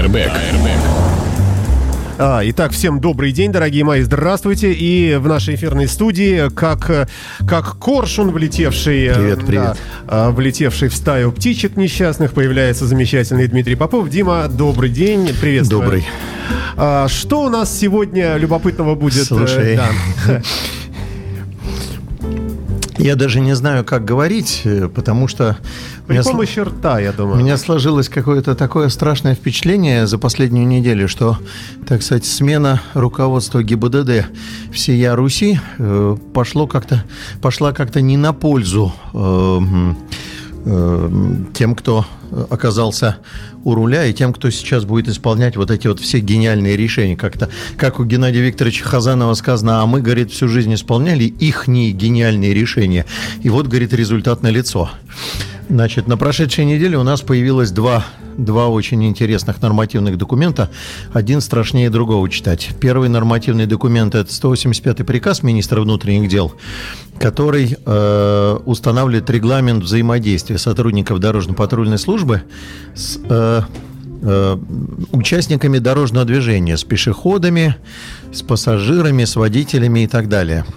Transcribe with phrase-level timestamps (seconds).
[0.00, 0.32] Airbag.
[2.16, 4.72] А, итак, всем добрый день, дорогие мои, здравствуйте.
[4.72, 7.08] И в нашей эфирной студии, как,
[7.46, 9.62] как коршун, влетевший, привет, привет.
[9.62, 9.76] Да,
[10.06, 14.08] а, влетевший в стаю птичек несчастных, появляется замечательный Дмитрий Попов.
[14.08, 15.82] Дима, добрый день, приветствую.
[15.82, 16.06] Добрый.
[16.76, 19.26] А, что у нас сегодня любопытного будет?
[19.26, 19.76] Слушай,
[20.26, 20.42] да.
[23.00, 25.56] Я даже не знаю, как говорить, э, потому что...
[26.06, 26.64] При меня помощи сл...
[26.64, 27.36] рта, я думаю.
[27.36, 31.38] У меня сложилось какое-то такое страшное впечатление за последнюю неделю, что,
[31.86, 34.26] так сказать, смена руководства ГИБДД
[34.70, 37.02] всея Руси э, пошло как-то,
[37.40, 39.58] пошла как-то не на пользу э,
[40.64, 42.06] тем, кто
[42.50, 43.16] оказался
[43.64, 47.16] у руля, и тем, кто сейчас будет исполнять вот эти вот все гениальные решения.
[47.16, 52.54] Как-то, как у Геннадия Викторовича Хазанова сказано, а мы, говорит, всю жизнь исполняли их гениальные
[52.54, 53.06] решения.
[53.42, 54.90] И вот, говорит, результат на лицо.
[55.70, 58.04] Значит, на прошедшей неделе у нас появилось два
[58.36, 60.68] два очень интересных нормативных документа.
[61.12, 62.70] Один страшнее другого читать.
[62.80, 66.52] Первый нормативный документ– это 185-й приказ министра внутренних дел,
[67.18, 72.42] который э, устанавливает регламент взаимодействия сотрудников дорожно-патрульной службы
[72.94, 73.62] с э,
[74.22, 74.58] э,
[75.12, 77.76] участниками дорожного движения, с пешеходами,
[78.32, 80.64] с пассажирами, с водителями и так далее–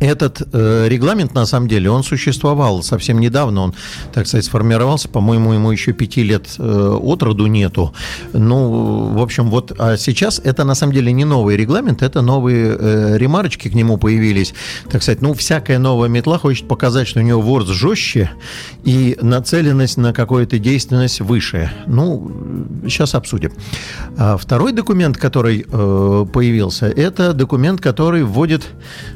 [0.00, 3.74] этот э, регламент, на самом деле, он существовал совсем недавно, он,
[4.12, 7.94] так сказать, сформировался, по-моему, ему еще пяти лет э, от роду нету.
[8.32, 12.76] Ну, в общем, вот, а сейчас это, на самом деле, не новый регламент, это новые
[12.78, 14.54] э, ремарочки к нему появились.
[14.90, 18.30] Так сказать, ну, всякая новая метла хочет показать, что у нее ворс жестче
[18.84, 21.72] и нацеленность на какую-то действенность выше.
[21.86, 22.30] Ну,
[22.84, 23.52] сейчас обсудим.
[24.18, 28.66] А второй документ, который э, появился, это документ, который вводит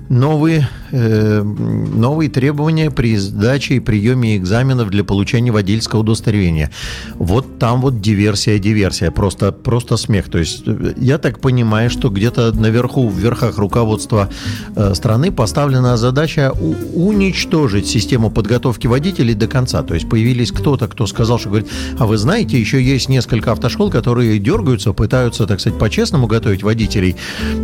[0.09, 6.71] новые э, новые требования при сдаче и приеме экзаменов для получения водительского удостоверения.
[7.15, 10.29] Вот там вот диверсия, диверсия, просто, просто смех.
[10.29, 14.29] То есть э, я так понимаю, что где-то наверху, в верхах руководства
[14.77, 16.53] э, страны поставлена задача
[16.95, 19.83] уничтожить систему подготовки водителей до конца.
[19.83, 23.91] То есть появились кто-то, кто сказал, что говорит, а вы знаете, еще есть несколько автошкол,
[23.91, 27.17] которые дергаются, пытаются, так сказать, по-честному готовить водителей.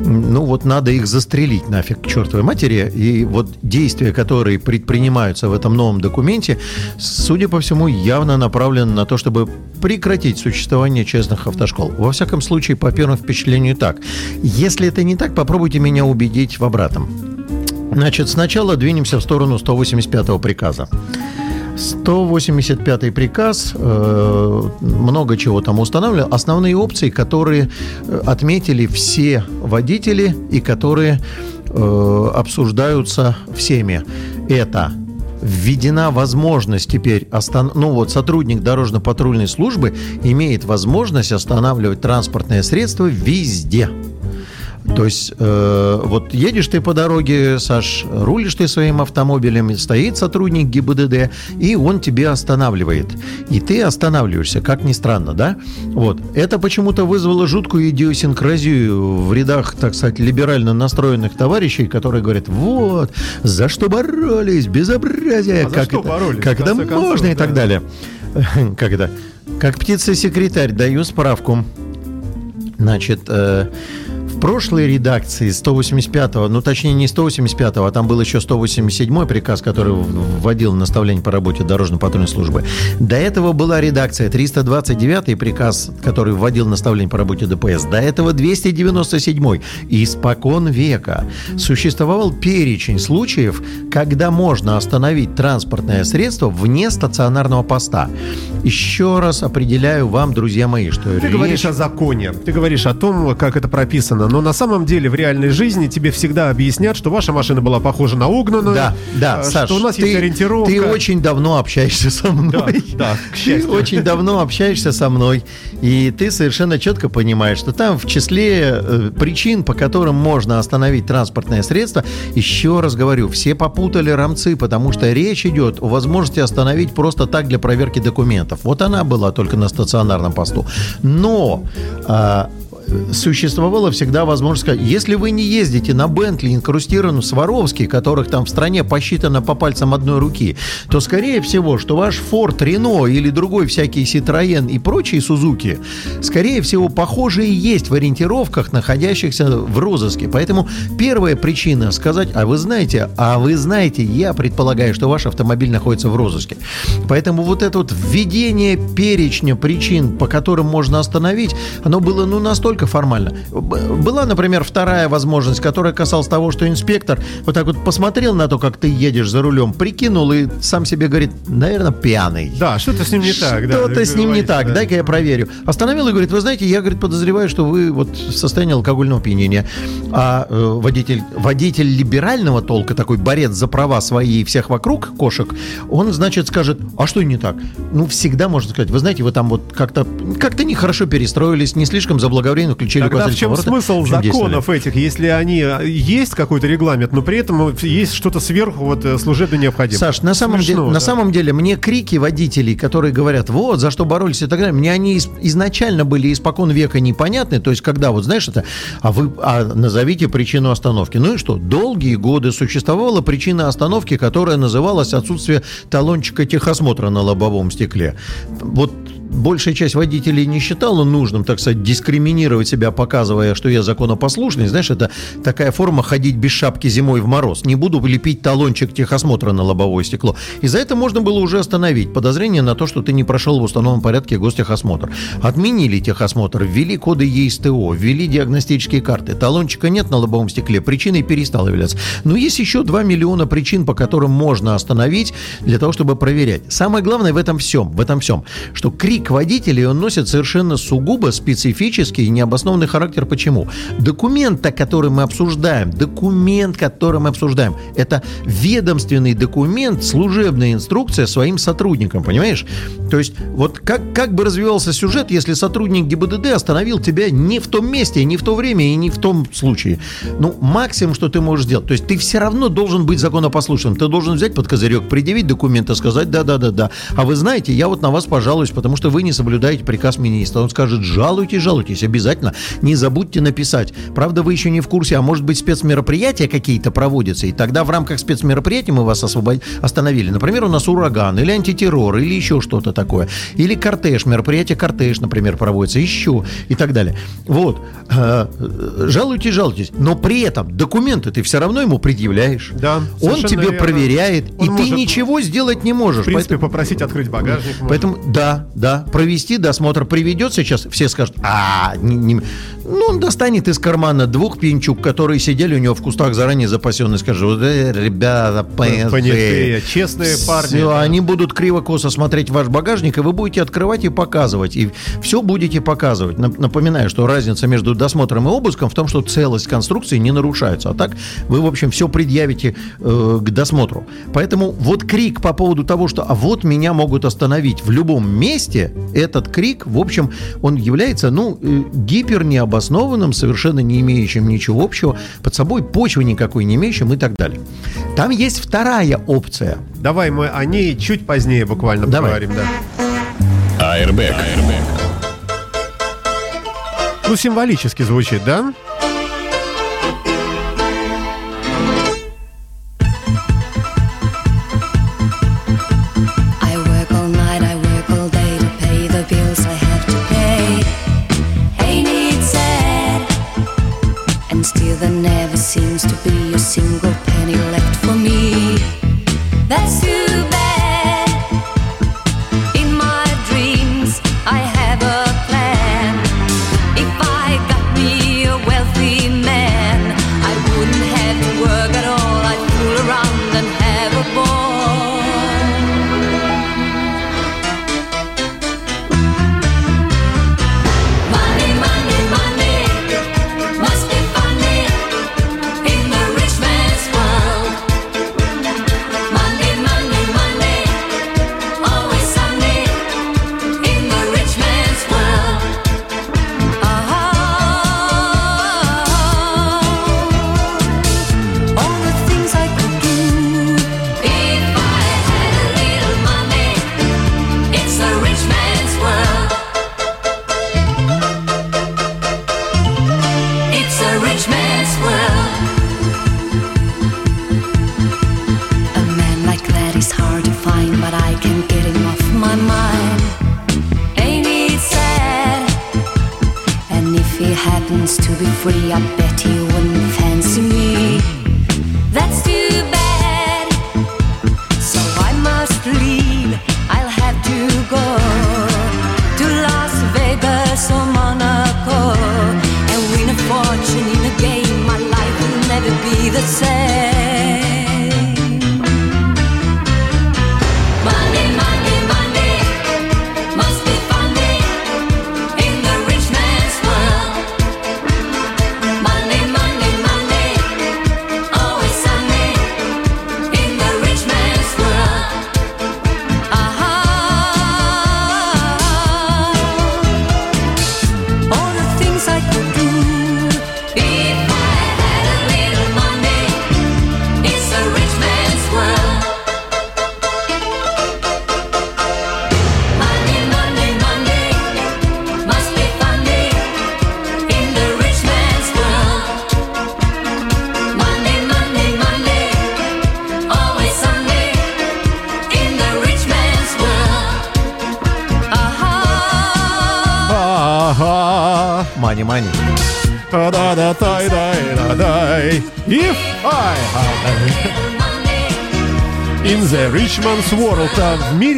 [0.04, 2.92] Ну вот надо их застрелить нафиг к чертовой матери.
[2.96, 6.58] И вот действия, которые предпринимаются в этом новом документе,
[6.98, 9.48] судя по всему, явно направлены на то, чтобы
[9.82, 11.92] прекратить существование честных автошкол.
[11.98, 13.98] Во всяком случае, по первому впечатлению так.
[14.42, 17.08] Если это не так, попробуйте меня убедить в обратном.
[17.92, 20.88] Значит, сначала двинемся в сторону 185-го приказа.
[21.76, 26.28] 185 приказ э, много чего там устанавливал.
[26.32, 27.68] Основные опции, которые
[28.06, 31.20] э, отметили все водители и которые
[31.76, 34.02] э, обсуждаются всеми.
[34.48, 34.92] Это
[35.42, 37.70] введена возможность теперь, остан...
[37.74, 43.88] ну вот сотрудник дорожно-патрульной службы имеет возможность останавливать транспортное средство везде.
[44.94, 50.68] То есть, э, вот едешь ты по дороге, Саш, рулишь ты своим автомобилем, стоит сотрудник
[50.68, 51.30] ГИБДД,
[51.60, 53.06] и он тебе останавливает.
[53.50, 55.56] И ты останавливаешься, как ни странно, да?
[55.86, 56.20] Вот.
[56.34, 63.12] Это почему-то вызвало жуткую идиосинкразию в рядах, так сказать, либерально настроенных товарищей, которые говорят, вот,
[63.42, 67.82] за что боролись, безобразие, а как, это, боролись, когда можно концов, и так далее.
[68.78, 69.10] Когда?
[69.60, 71.64] Как птица-секретарь, даю справку.
[72.78, 73.68] Значит, э,
[74.36, 79.94] в прошлой редакции 185-го, ну точнее не 185-го, а там был еще 187-й приказ, который
[79.94, 82.62] вводил наставление по работе дорожно-патрульной службы.
[83.00, 87.84] До этого была редакция 329-й приказ, который вводил наставление по работе ДПС.
[87.84, 89.62] До этого 297-й.
[89.88, 91.24] Испокон века
[91.56, 98.10] существовал перечень случаев, когда можно остановить транспортное средство вне стационарного поста.
[98.62, 101.32] Еще раз определяю вам, друзья мои, что Ты речь...
[101.32, 105.14] говоришь о законе, ты говоришь о том, как это прописано но на самом деле в
[105.14, 108.74] реальной жизни тебе всегда объяснят, что ваша машина была похожа на угнанную.
[108.74, 110.70] Да, да, что Саш, у нас ты, есть ориентировка.
[110.70, 112.82] Ты очень давно общаешься со мной.
[112.92, 113.70] Да, да к счастью.
[113.70, 115.44] Ты очень давно общаешься со мной,
[115.80, 121.06] и ты совершенно четко понимаешь, что там в числе э, причин, по которым можно остановить
[121.06, 126.94] транспортное средство, еще раз говорю, все попутали рамцы, потому что речь идет о возможности остановить
[126.94, 128.60] просто так для проверки документов.
[128.62, 130.66] Вот она была только на стационарном посту.
[131.02, 131.64] Но
[132.06, 132.50] а,
[133.12, 138.48] существовала всегда возможность сказать, если вы не ездите на Бентли, инкрустированном Сваровски, которых там в
[138.48, 140.56] стране посчитано по пальцам одной руки,
[140.90, 145.78] то, скорее всего, что ваш Ford, Renault или другой всякий Citroën и прочие Сузуки,
[146.22, 150.28] скорее всего, похожие есть в ориентировках, находящихся в розыске.
[150.28, 150.68] Поэтому
[150.98, 156.08] первая причина сказать, а вы знаете, а вы знаете, я предполагаю, что ваш автомобиль находится
[156.08, 156.56] в розыске.
[157.08, 161.54] Поэтому вот это вот введение перечня причин, по которым можно остановить,
[161.84, 163.32] оно было ну настолько формально.
[163.50, 168.58] Была, например, вторая возможность, которая касалась того, что инспектор вот так вот посмотрел на то,
[168.58, 172.52] как ты едешь за рулем, прикинул и сам себе говорит, наверное, пьяный.
[172.58, 173.64] Да, что-то с ним не так.
[173.64, 174.74] Что-то да, с ним не так, да.
[174.74, 175.48] дай-ка я проверю.
[175.64, 179.66] Остановил и говорит, вы знаете, я, говорит, подозреваю, что вы вот в состоянии алкогольного опьянения.
[180.12, 185.48] А э, водитель, водитель либерального толка, такой борец за права свои и всех вокруг кошек,
[185.88, 187.56] он, значит, скажет, а что не так?
[187.92, 190.06] Ну, всегда можно сказать, вы знаете, вы там вот как-то
[190.38, 194.68] как-то нехорошо перестроились, не слишком заблаговременно включили Тогда в чем поворота, смысл в чем законов
[194.68, 199.56] этих, если они есть какой-то регламент, но при этом есть что-то сверху вот э, служебно
[199.56, 199.98] необходимое?
[199.98, 200.94] Саш, на самом, Смешно, деле, да.
[200.94, 204.74] на самом деле мне крики водителей, которые говорят, вот, за что боролись и так далее,
[204.74, 208.64] мне они из, изначально были испокон века непонятны, то есть когда вот, знаешь, это,
[209.00, 211.18] а вы а назовите причину остановки.
[211.18, 211.56] Ну и что?
[211.56, 218.16] Долгие годы существовала причина остановки, которая называлась отсутствие талончика техосмотра на лобовом стекле.
[218.48, 218.92] Вот
[219.30, 224.66] большая часть водителей не считала нужным, так сказать, дискриминировать себя, показывая, что я законопослушный.
[224.66, 225.10] Знаешь, это
[225.44, 227.64] такая форма ходить без шапки зимой в мороз.
[227.64, 230.36] Не буду лепить талончик техосмотра на лобовое стекло.
[230.60, 233.62] И за это можно было уже остановить подозрение на то, что ты не прошел в
[233.62, 235.10] установленном порядке гостехосмотр.
[235.42, 239.34] Отменили техосмотр, ввели коды ЕСТО, ввели диагностические карты.
[239.34, 241.98] Талончика нет на лобовом стекле, причиной перестал являться.
[242.24, 246.62] Но есть еще 2 миллиона причин, по которым можно остановить для того, чтобы проверять.
[246.68, 251.30] Самое главное в этом всем, в этом всем, что крик водителей он носит совершенно сугубо
[251.30, 253.24] специфический и необоснованный характер.
[253.24, 253.66] Почему?
[253.98, 262.22] Документ, который мы обсуждаем, документ, который мы обсуждаем, это ведомственный документ, служебная инструкция своим сотрудникам,
[262.22, 262.66] понимаешь?
[263.10, 267.68] То есть вот как, как бы развивался сюжет, если сотрудник ГИБДД остановил тебя не в
[267.68, 269.98] том месте, не в то время и не в том случае.
[270.38, 271.86] Ну, максимум, что ты можешь сделать.
[271.86, 273.96] То есть ты все равно должен быть законопослушным.
[273.96, 276.90] Ты должен взять под козырек, предъявить документы, сказать да-да-да-да.
[277.16, 280.60] А вы знаете, я вот на вас пожалуюсь, потому что вы не соблюдаете приказ министра.
[280.60, 282.54] Он скажет, жалуйтесь, жалуйтесь, обязательно.
[282.82, 283.92] Не забудьте написать.
[284.14, 287.90] Правда, вы еще не в курсе, а может быть спецмероприятия какие-то проводятся, и тогда в
[287.90, 289.62] рамках спецмероприятий мы вас освобод...
[289.80, 290.30] остановили.
[290.30, 293.28] Например, у нас ураган, или антитеррор, или еще что-то такое.
[293.54, 297.16] Или кортеж, мероприятие кортеж, например, проводится, еще и так далее.
[297.46, 297.80] Вот.
[298.10, 298.46] Э,
[299.08, 299.92] жалуйтесь, жалуйтесь.
[299.96, 302.72] Но при этом документы ты все равно ему предъявляешь.
[302.74, 303.00] Да.
[303.20, 303.78] Он тебе верно.
[303.78, 306.22] проверяет, Он и ты ничего сделать не можешь.
[306.22, 306.70] В принципе, поэтому...
[306.70, 307.76] попросить открыть багажник.
[307.88, 310.04] Поэтому, да, да, провести досмотр.
[310.04, 312.40] Приведет сейчас, все скажут, а, не, не...
[312.88, 317.18] ну, он достанет из кармана двух пинчук, которые сидели у него в кустах заранее запасенные,
[317.18, 320.68] скажут, э, ребята, понятые, честные парни.
[320.68, 321.00] Все, да.
[321.00, 324.90] они будут криво-косо смотреть ваш багажник, и вы будете открывать и показывать, и
[325.22, 326.38] все будете показывать.
[326.38, 330.94] Напоминаю, что разница между досмотром и обыском в том, что целость конструкции не нарушается, а
[330.94, 331.12] так
[331.48, 334.06] вы, в общем, все предъявите э, к досмотру.
[334.32, 338.92] Поэтому вот крик по поводу того, что а вот меня могут остановить в любом месте,
[339.14, 340.30] этот крик, в общем,
[340.62, 342.44] он является, ну, э, гипер
[342.76, 347.60] необоснованным, совершенно не имеющим ничего общего, под собой почвы никакой не имеющим и так далее.
[348.16, 349.78] Там есть вторая опция.
[349.96, 352.32] Давай мы о ней чуть позднее буквально Давай.
[352.32, 353.98] поговорим, да.
[353.98, 354.34] Airbag.
[354.34, 354.82] Airbag.
[357.28, 358.72] Ну, символически звучит, да?
[466.66, 467.05] ser.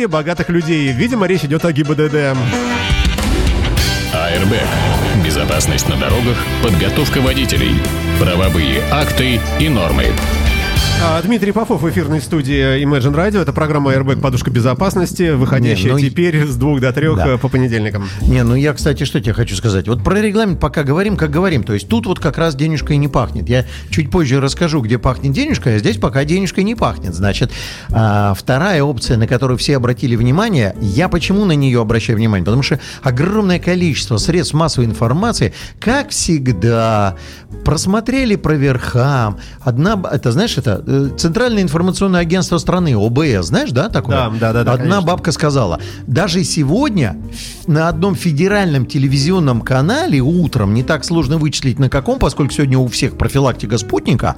[0.08, 0.90] Богатых людей.
[0.92, 2.36] Видимо, речь идет о ГИБДД.
[4.12, 4.66] Airbag.
[5.24, 7.74] Безопасность на дорогах, подготовка водителей,
[8.18, 10.06] правовые акты и нормы.
[11.00, 13.40] А, Дмитрий Попов в эфирной студии Imagine Radio.
[13.40, 17.34] Это программа Airbag «Подушка безопасности», выходящая Не, ну, теперь с двух до трех Да.
[17.34, 18.08] э, по понедельникам.
[18.20, 19.86] Не, ну я, кстати, что тебе хочу сказать.
[19.86, 21.62] Вот про регламент пока говорим, как говорим.
[21.62, 23.48] То есть тут вот как раз денежкой не пахнет.
[23.48, 27.14] Я чуть позже расскажу, где пахнет денежкой, а здесь пока денежкой не пахнет.
[27.14, 27.52] Значит,
[27.92, 32.44] а, вторая опция, на которую все обратили внимание, я почему на нее обращаю внимание?
[32.44, 37.14] Потому что огромное количество средств массовой информации, как всегда,
[37.64, 39.38] просмотрели про верхам.
[39.60, 40.82] Одна, это знаешь, это
[41.16, 44.16] Центральное информационное агентство страны, ОБС, знаешь, да, такое?
[44.16, 45.02] Да, да, да, да, Одна конечно.
[45.02, 47.16] бабка сказала, даже сегодня
[47.66, 52.88] на одном федеральном телевизионном канале утром, не так сложно вычислить на каком, поскольку сегодня у
[52.88, 54.36] всех профилактика спутника,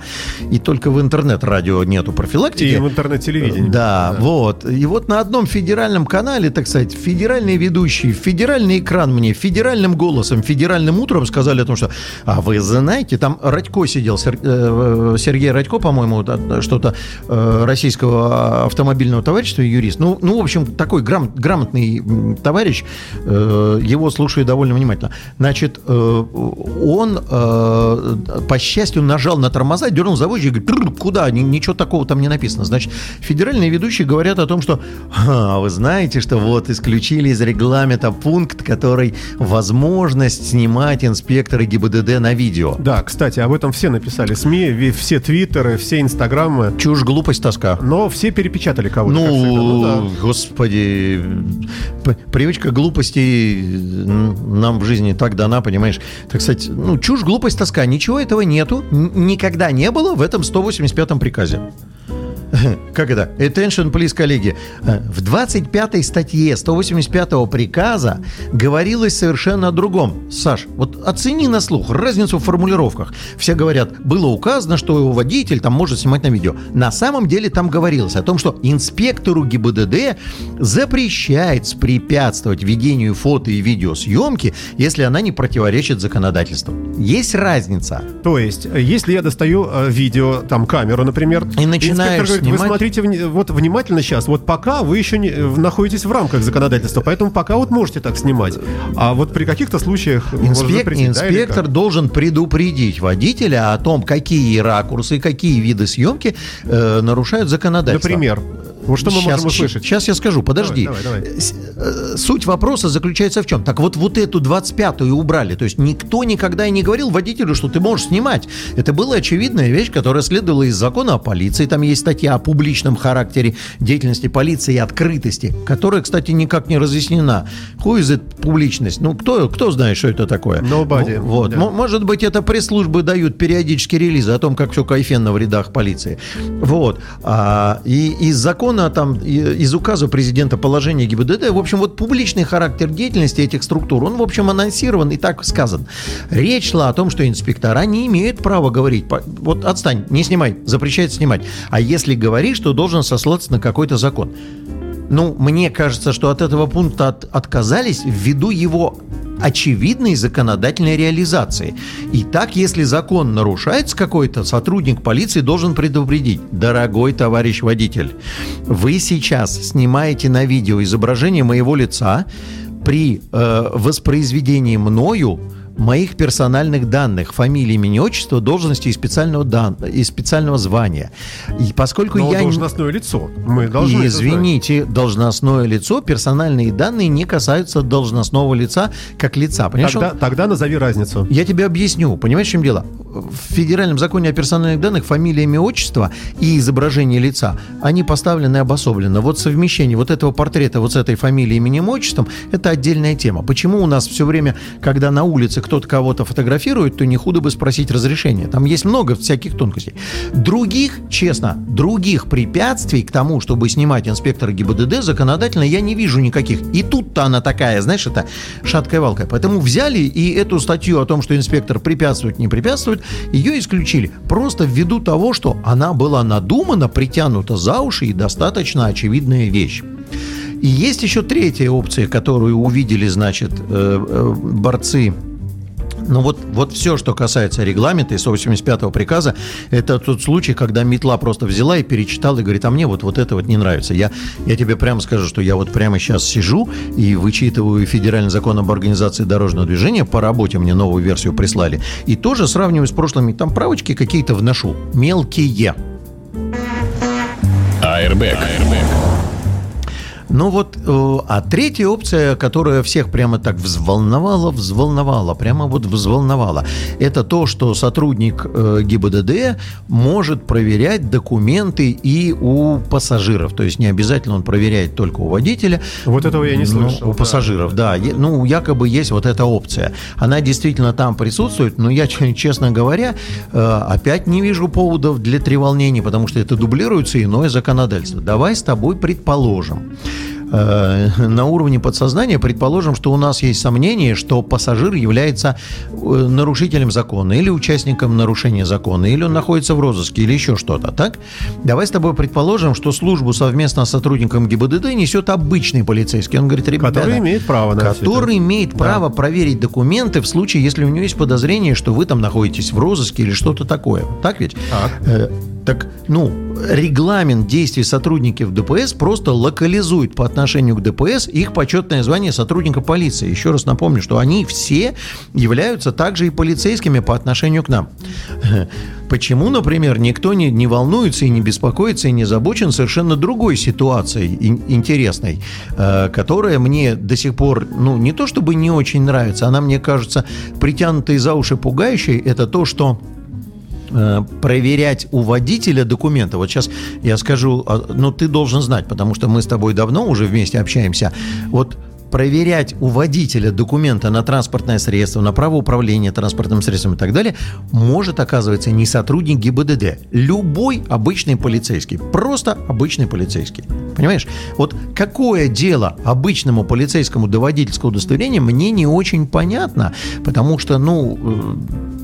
[0.51, 2.65] и только в интернет-радио нету профилактики.
[2.65, 3.69] И в интернет-телевидении.
[3.69, 4.65] Да, вот.
[4.69, 10.43] И вот на одном федеральном канале, так сказать, федеральные ведущие, федеральный экран мне, федеральным голосом,
[10.43, 11.91] федеральным утром сказали о том, что,
[12.25, 16.95] а вы знаете, там Радько сидел, э, Сергей Радько, по-моему, да, что-то
[17.29, 20.01] э, российского автомобильного товарищества, юрист.
[20.01, 22.03] Ну, ну в общем, такой грам- грамотный
[22.43, 22.85] товарищ,
[23.25, 25.11] э, его слушаю довольно внимательно.
[25.39, 28.17] Значит, э, он, э,
[28.49, 31.31] по счастью, нажал на тормоза, дернул заводчик и говорит, «Тррр, куда?
[31.31, 32.65] Ни- Ничего такого там не написано.
[32.65, 34.81] Значит, федеральные ведущие говорят о том, что
[35.17, 42.35] «А, вы знаете, что вот исключили из регламента пункт, который возможность снимать инспекторы ГИБДД на
[42.35, 42.77] видео.
[42.79, 44.35] Да, кстати, об этом все написали.
[44.35, 46.30] СМИ, все твиттеры, все инстаграмы.
[46.79, 47.79] Чушь, глупость, тоска.
[47.83, 49.19] Но все перепечатали кого-то.
[49.27, 49.49] всегда.
[49.49, 50.21] Ну, да.
[50.21, 51.23] господи,
[52.33, 56.01] привычка глупости нам в жизни так дана, понимаешь?
[56.31, 61.19] Так сказать, ну, чушь, глупость, тоска, ничего этого нету, никогда не было в этом 185-м
[61.19, 61.61] приказе.
[62.95, 63.31] Как это?
[63.39, 64.57] Attention, please, коллеги.
[64.83, 70.31] Э, В 25 статье 185 приказа говорилось совершенно о другом.
[70.31, 73.13] Саш, вот оцени на слух разницу в формулировках.
[73.37, 76.55] Все говорят, было указано, что водитель там может снимать на видео.
[76.75, 80.17] На самом деле там говорилось о том, что инспектору ГИБДД
[80.59, 86.75] запрещается препятствовать ведению фото и видеосъемки, если она не противоречит законодательству.
[86.99, 88.03] Есть разница.
[88.23, 92.67] То есть, э, если я достаю э, видео, там камеру, например, И начинаешь говорит, вы
[92.67, 92.69] снимать.
[92.69, 97.31] смотрите вот внимательно сейчас, вот пока вы еще не, э, находитесь в рамках законодательства, поэтому
[97.31, 98.59] пока вот можете так снимать.
[98.97, 101.73] А вот при каких-то случаях Инспек- да, или инспектор как?
[101.73, 108.09] должен предупредить водителя о том, какие ракурсы, какие виды съемки э, нарушают законодательство.
[108.09, 108.41] Например,
[108.87, 109.83] вот что мы Щас- можем услышать?
[109.85, 110.85] Сейчас я скажу, подожди.
[110.85, 111.37] Давай, давай, давай.
[111.77, 113.63] Э, Суть вопроса заключается в чем?
[113.63, 115.55] Так вот, вот эту 25-ю убрали.
[115.55, 118.49] То есть никто никогда и не говорил водителю, что ты можешь снимать.
[118.77, 121.67] Это была очевидная вещь, которая следовала из закона о полиции.
[121.67, 127.49] Там есть статья о публичном характере деятельности полиции и открытости, которая, кстати, никак не разъяснена.
[127.85, 129.01] Who is it публичность?
[129.01, 130.61] Ну, кто, кто знает, что это такое?
[130.63, 131.19] Nobody.
[131.21, 131.51] Вот.
[131.51, 131.59] Да.
[131.59, 136.19] Может быть, это пресс-службы дают периодически релизы о том, как все кайфенно в рядах полиции.
[136.63, 137.01] Вот.
[137.23, 142.45] А, и из закона, там, и- из указа президента положения ГИБДД, в общем, вот публичный
[142.45, 145.87] характер деятельности этих структур, он, в общем, анонсирован и так сказан.
[146.31, 151.13] Речь шла о том, что инспектора не имеют права говорить, вот отстань, не снимай, запрещает
[151.13, 151.43] снимать.
[151.71, 154.33] А если говоришь, то должен сослаться на какой-то закон.
[155.11, 158.97] Ну, мне кажется, что от этого пункта от- отказались ввиду его
[159.43, 161.75] очевидной законодательной реализации.
[162.13, 166.41] И так, если закон нарушается какой-то, сотрудник полиции должен предупредить.
[166.53, 168.13] Дорогой товарищ водитель,
[168.65, 172.27] вы сейчас снимаете на видео изображение моего лица
[172.85, 175.41] при э, воспроизведении мною
[175.81, 179.75] моих персональных данных, фамилии, имени, отчества, должности и специального, дан...
[179.75, 181.11] и специального звания.
[181.59, 182.41] И поскольку Но я...
[182.41, 183.31] должностное лицо.
[183.47, 184.07] Мы должны.
[184.07, 189.69] Извините, должностное лицо, персональные данные не касаются должностного лица как лица.
[189.71, 191.27] Понимаешь, Тогда, тогда назови разницу.
[191.31, 192.17] я тебе объясню.
[192.17, 192.85] Понимаешь, в чем дело?
[193.11, 198.61] В федеральном законе о персональных данных фамилия, имя, отчество и изображение лица, они поставлены и
[198.61, 199.21] обособлены.
[199.21, 203.43] Вот совмещение вот этого портрета вот с этой фамилией, именем, отчеством– это отдельная тема.
[203.43, 207.51] Почему у нас все время, когда на улице кто-то кого-то фотографирует, то не худо бы
[207.51, 208.47] спросить разрешение.
[208.47, 209.95] Там есть много всяких тонкостей.
[210.33, 216.61] Других, честно, других препятствий к тому, чтобы снимать инспектора ГИБДД законодательно я не вижу никаких.
[216.73, 218.27] И тут-то она такая, знаешь, это
[218.63, 219.27] шаткая валка.
[219.29, 223.00] Поэтому взяли и эту статью о том, что инспектор препятствует, не препятствует,
[223.33, 224.11] ее исключили.
[224.29, 229.83] Просто ввиду того, что она была надумана, притянута за уши и достаточно очевидная вещь.
[230.61, 235.15] И есть еще третья опция, которую увидели, значит, э, э, борцы
[236.09, 239.35] ну вот, вот все, что касается регламента и 185-го приказа,
[239.71, 243.19] это тот случай, когда метла просто взяла и перечитала и говорит, а мне вот, вот
[243.19, 243.95] это вот не нравится.
[243.95, 244.11] Я,
[244.47, 248.71] я тебе прямо скажу, что я вот прямо сейчас сижу и вычитываю федеральный закон об
[248.71, 253.53] организации дорожного движения, по работе мне новую версию прислали, и тоже сравниваю с прошлыми, там
[253.53, 255.75] правочки какие-то вношу, мелкие.
[257.83, 259.00] Airbag.
[260.31, 266.65] Ну вот, э, а третья опция, которая всех прямо так взволновала, взволновала, прямо вот взволновала,
[267.01, 269.59] это то, что сотрудник э, ГИБДД
[269.89, 273.55] может проверять документы и у пассажиров.
[273.55, 275.81] То есть не обязательно он проверяет только у водителя.
[276.05, 277.19] Вот этого я не Ну, слышал, у да.
[277.19, 277.97] пассажиров, да.
[277.99, 279.93] Ну, якобы есть вот эта опция.
[280.17, 283.17] Она действительно там присутствует, но я, честно говоря,
[283.53, 288.21] э, опять не вижу поводов для треволнений, потому что это дублируется иное законодательство.
[288.21, 289.93] Давай с тобой предположим,
[290.51, 295.57] на уровне подсознания предположим, что у нас есть сомнение, что пассажир является
[295.91, 300.93] э, нарушителем закона или участником нарушения закона, или он находится в розыске, или еще что-то,
[300.93, 301.19] так?
[301.65, 306.39] Давай с тобой предположим, что службу совместно с сотрудником ГИБДД несет обычный полицейский.
[306.39, 307.01] Он говорит, ребята...
[307.01, 307.81] Который имеет право на.
[307.83, 312.21] Который имеет право проверить документы в случае, если у него есть подозрение, что вы там
[312.21, 314.05] находитесь в розыске или что-то такое.
[314.23, 314.57] Так ведь?
[314.71, 315.31] Так.
[315.71, 316.33] Так, ну,
[316.69, 323.31] регламент действий сотрудников ДПС просто локализует по отношению к ДПС их почетное звание сотрудника полиции.
[323.31, 324.97] Еще раз напомню, что они все
[325.33, 327.89] являются также и полицейскими по отношению к нам.
[329.09, 334.37] Почему, например, никто не, не волнуется и не беспокоится и не озабочен совершенно другой ситуацией
[334.41, 335.41] ин- интересной,
[335.77, 339.79] э, которая мне до сих пор, ну, не то чтобы не очень нравится, она мне
[339.79, 340.25] кажется
[340.59, 343.01] притянутой за уши пугающей, это то, что
[344.41, 346.37] проверять у водителя документы.
[346.37, 346.71] Вот сейчас
[347.03, 350.61] я скажу, а, ну ты должен знать, потому что мы с тобой давно уже вместе
[350.61, 351.13] общаемся.
[351.49, 351.77] Вот
[352.11, 357.37] проверять у водителя документы на транспортное средство, на право управления транспортным средством и так далее,
[357.73, 359.99] может, оказывается, не сотрудник ГИБДД.
[360.11, 361.99] Любой обычный полицейский.
[361.99, 363.65] Просто обычный полицейский.
[363.97, 364.27] Понимаешь?
[364.57, 371.19] Вот какое дело обычному полицейскому до водительского удостоверения, мне не очень понятно, потому что, ну,
[371.21, 372.00] э,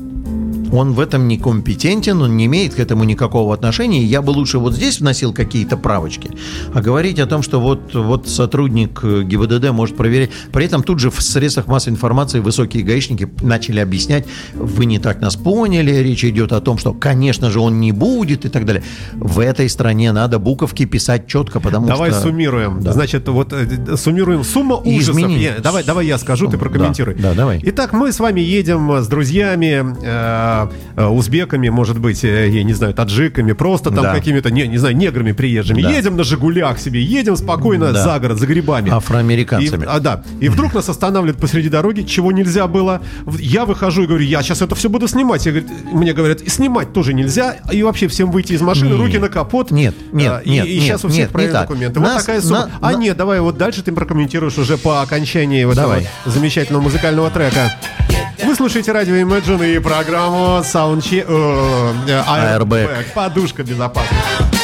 [0.71, 4.03] он в этом некомпетентен, он не имеет к этому никакого отношения.
[4.03, 6.31] Я бы лучше вот здесь вносил какие-то правочки,
[6.73, 10.29] а говорить о том, что вот, вот сотрудник э, ГИБДД может проверять.
[10.51, 15.21] При этом тут же в средствах массовой информации высокие гаишники начали объяснять, вы не так
[15.21, 18.83] нас поняли, речь идет о том, что, конечно же, он не будет и так далее.
[19.13, 22.21] В этой стране надо буковки писать четко, потому Давай что...
[22.21, 22.81] суммируем.
[22.81, 22.93] Да.
[22.93, 25.15] Значит, вот э, суммируем сумма ужасов.
[25.15, 25.39] измени.
[25.39, 27.15] Я- давай, давай я скажу, ты Да, прокомментируй.
[27.15, 27.59] да, давай.
[27.63, 30.56] Итак, мы с вами едем с друзьями, э,
[30.95, 34.13] э, узбеками, может быть, э, я не знаю, таджиками, просто там Да.
[34.13, 35.81] какими-то, не, не знаю, неграми приезжими.
[35.81, 35.89] Да.
[35.91, 38.03] Едем на Жигулях себе, едем спокойно Да.
[38.03, 38.89] за город, за грибами.
[38.91, 39.83] Афроамериканцами.
[39.83, 40.23] И, а, да.
[40.39, 43.01] И вдруг нас останавливают посреди дороги, чего нельзя было.
[43.39, 45.45] Я выхожу и говорю, я сейчас это все буду снимать.
[45.45, 47.57] Я говорю, мне говорят, и снимать тоже нельзя.
[47.71, 48.99] И вообще всем выйти из машины, Нет.
[48.99, 49.71] руки на капот.
[49.71, 51.51] Нет, нет, А, и, нет, И нет, сейчас у всех так.
[51.51, 51.99] документы.
[51.99, 52.57] Нас- вот такая сумма.
[52.81, 56.07] на- а на- нет, давай вот дальше ты прокомментируешь уже по окончании этого Давай.
[56.25, 57.73] замечательного музыкального трека.
[58.43, 63.05] Вы слушаете радио Imagine и программу Soundcheck э, э, Airbag.
[63.13, 64.56] Подушка безопасности.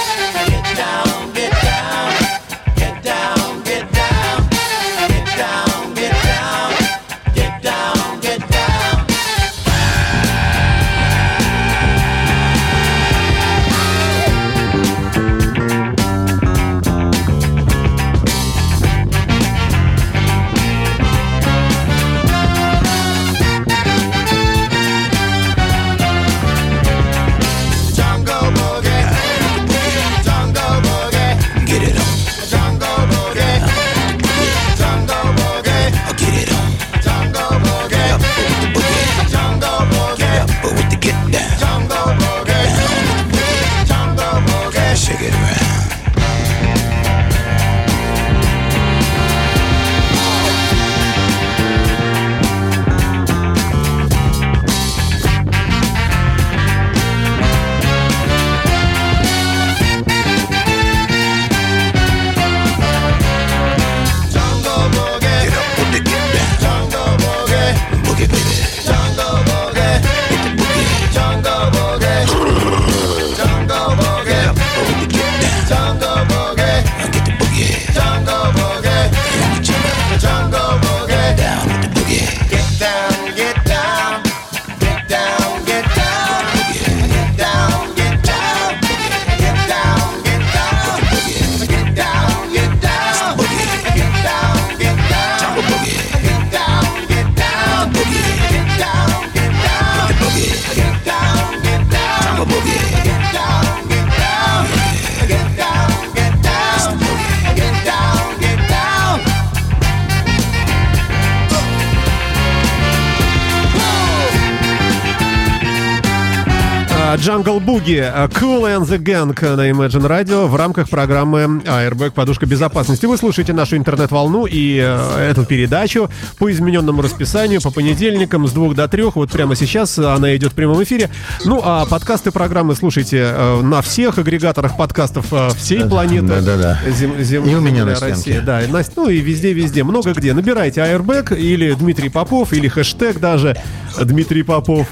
[117.84, 123.06] Boogie, а, Cool and the Gang на Imagine Radio в рамках программы Airbag Подушка безопасности.
[123.06, 128.74] Вы слушаете нашу интернет-волну и э, эту передачу по измененному расписанию по понедельникам с 2
[128.74, 129.04] до 3.
[129.15, 131.10] Вот прямо сейчас она идет в прямом эфире.
[131.43, 136.28] Ну, а подкасты программы слушайте э, на всех агрегаторах подкастов э, всей планеты.
[136.28, 136.80] да-да-да.
[136.89, 138.15] Зем- зем- И у меня на Россия.
[138.15, 138.41] стенке.
[138.41, 139.84] Да, и на- ну и везде-везде.
[139.84, 140.34] Много где.
[140.34, 143.58] Набирайте Airbag или Дмитрий Попов, или хэштег даже
[144.02, 144.88] Дмитрий Попов.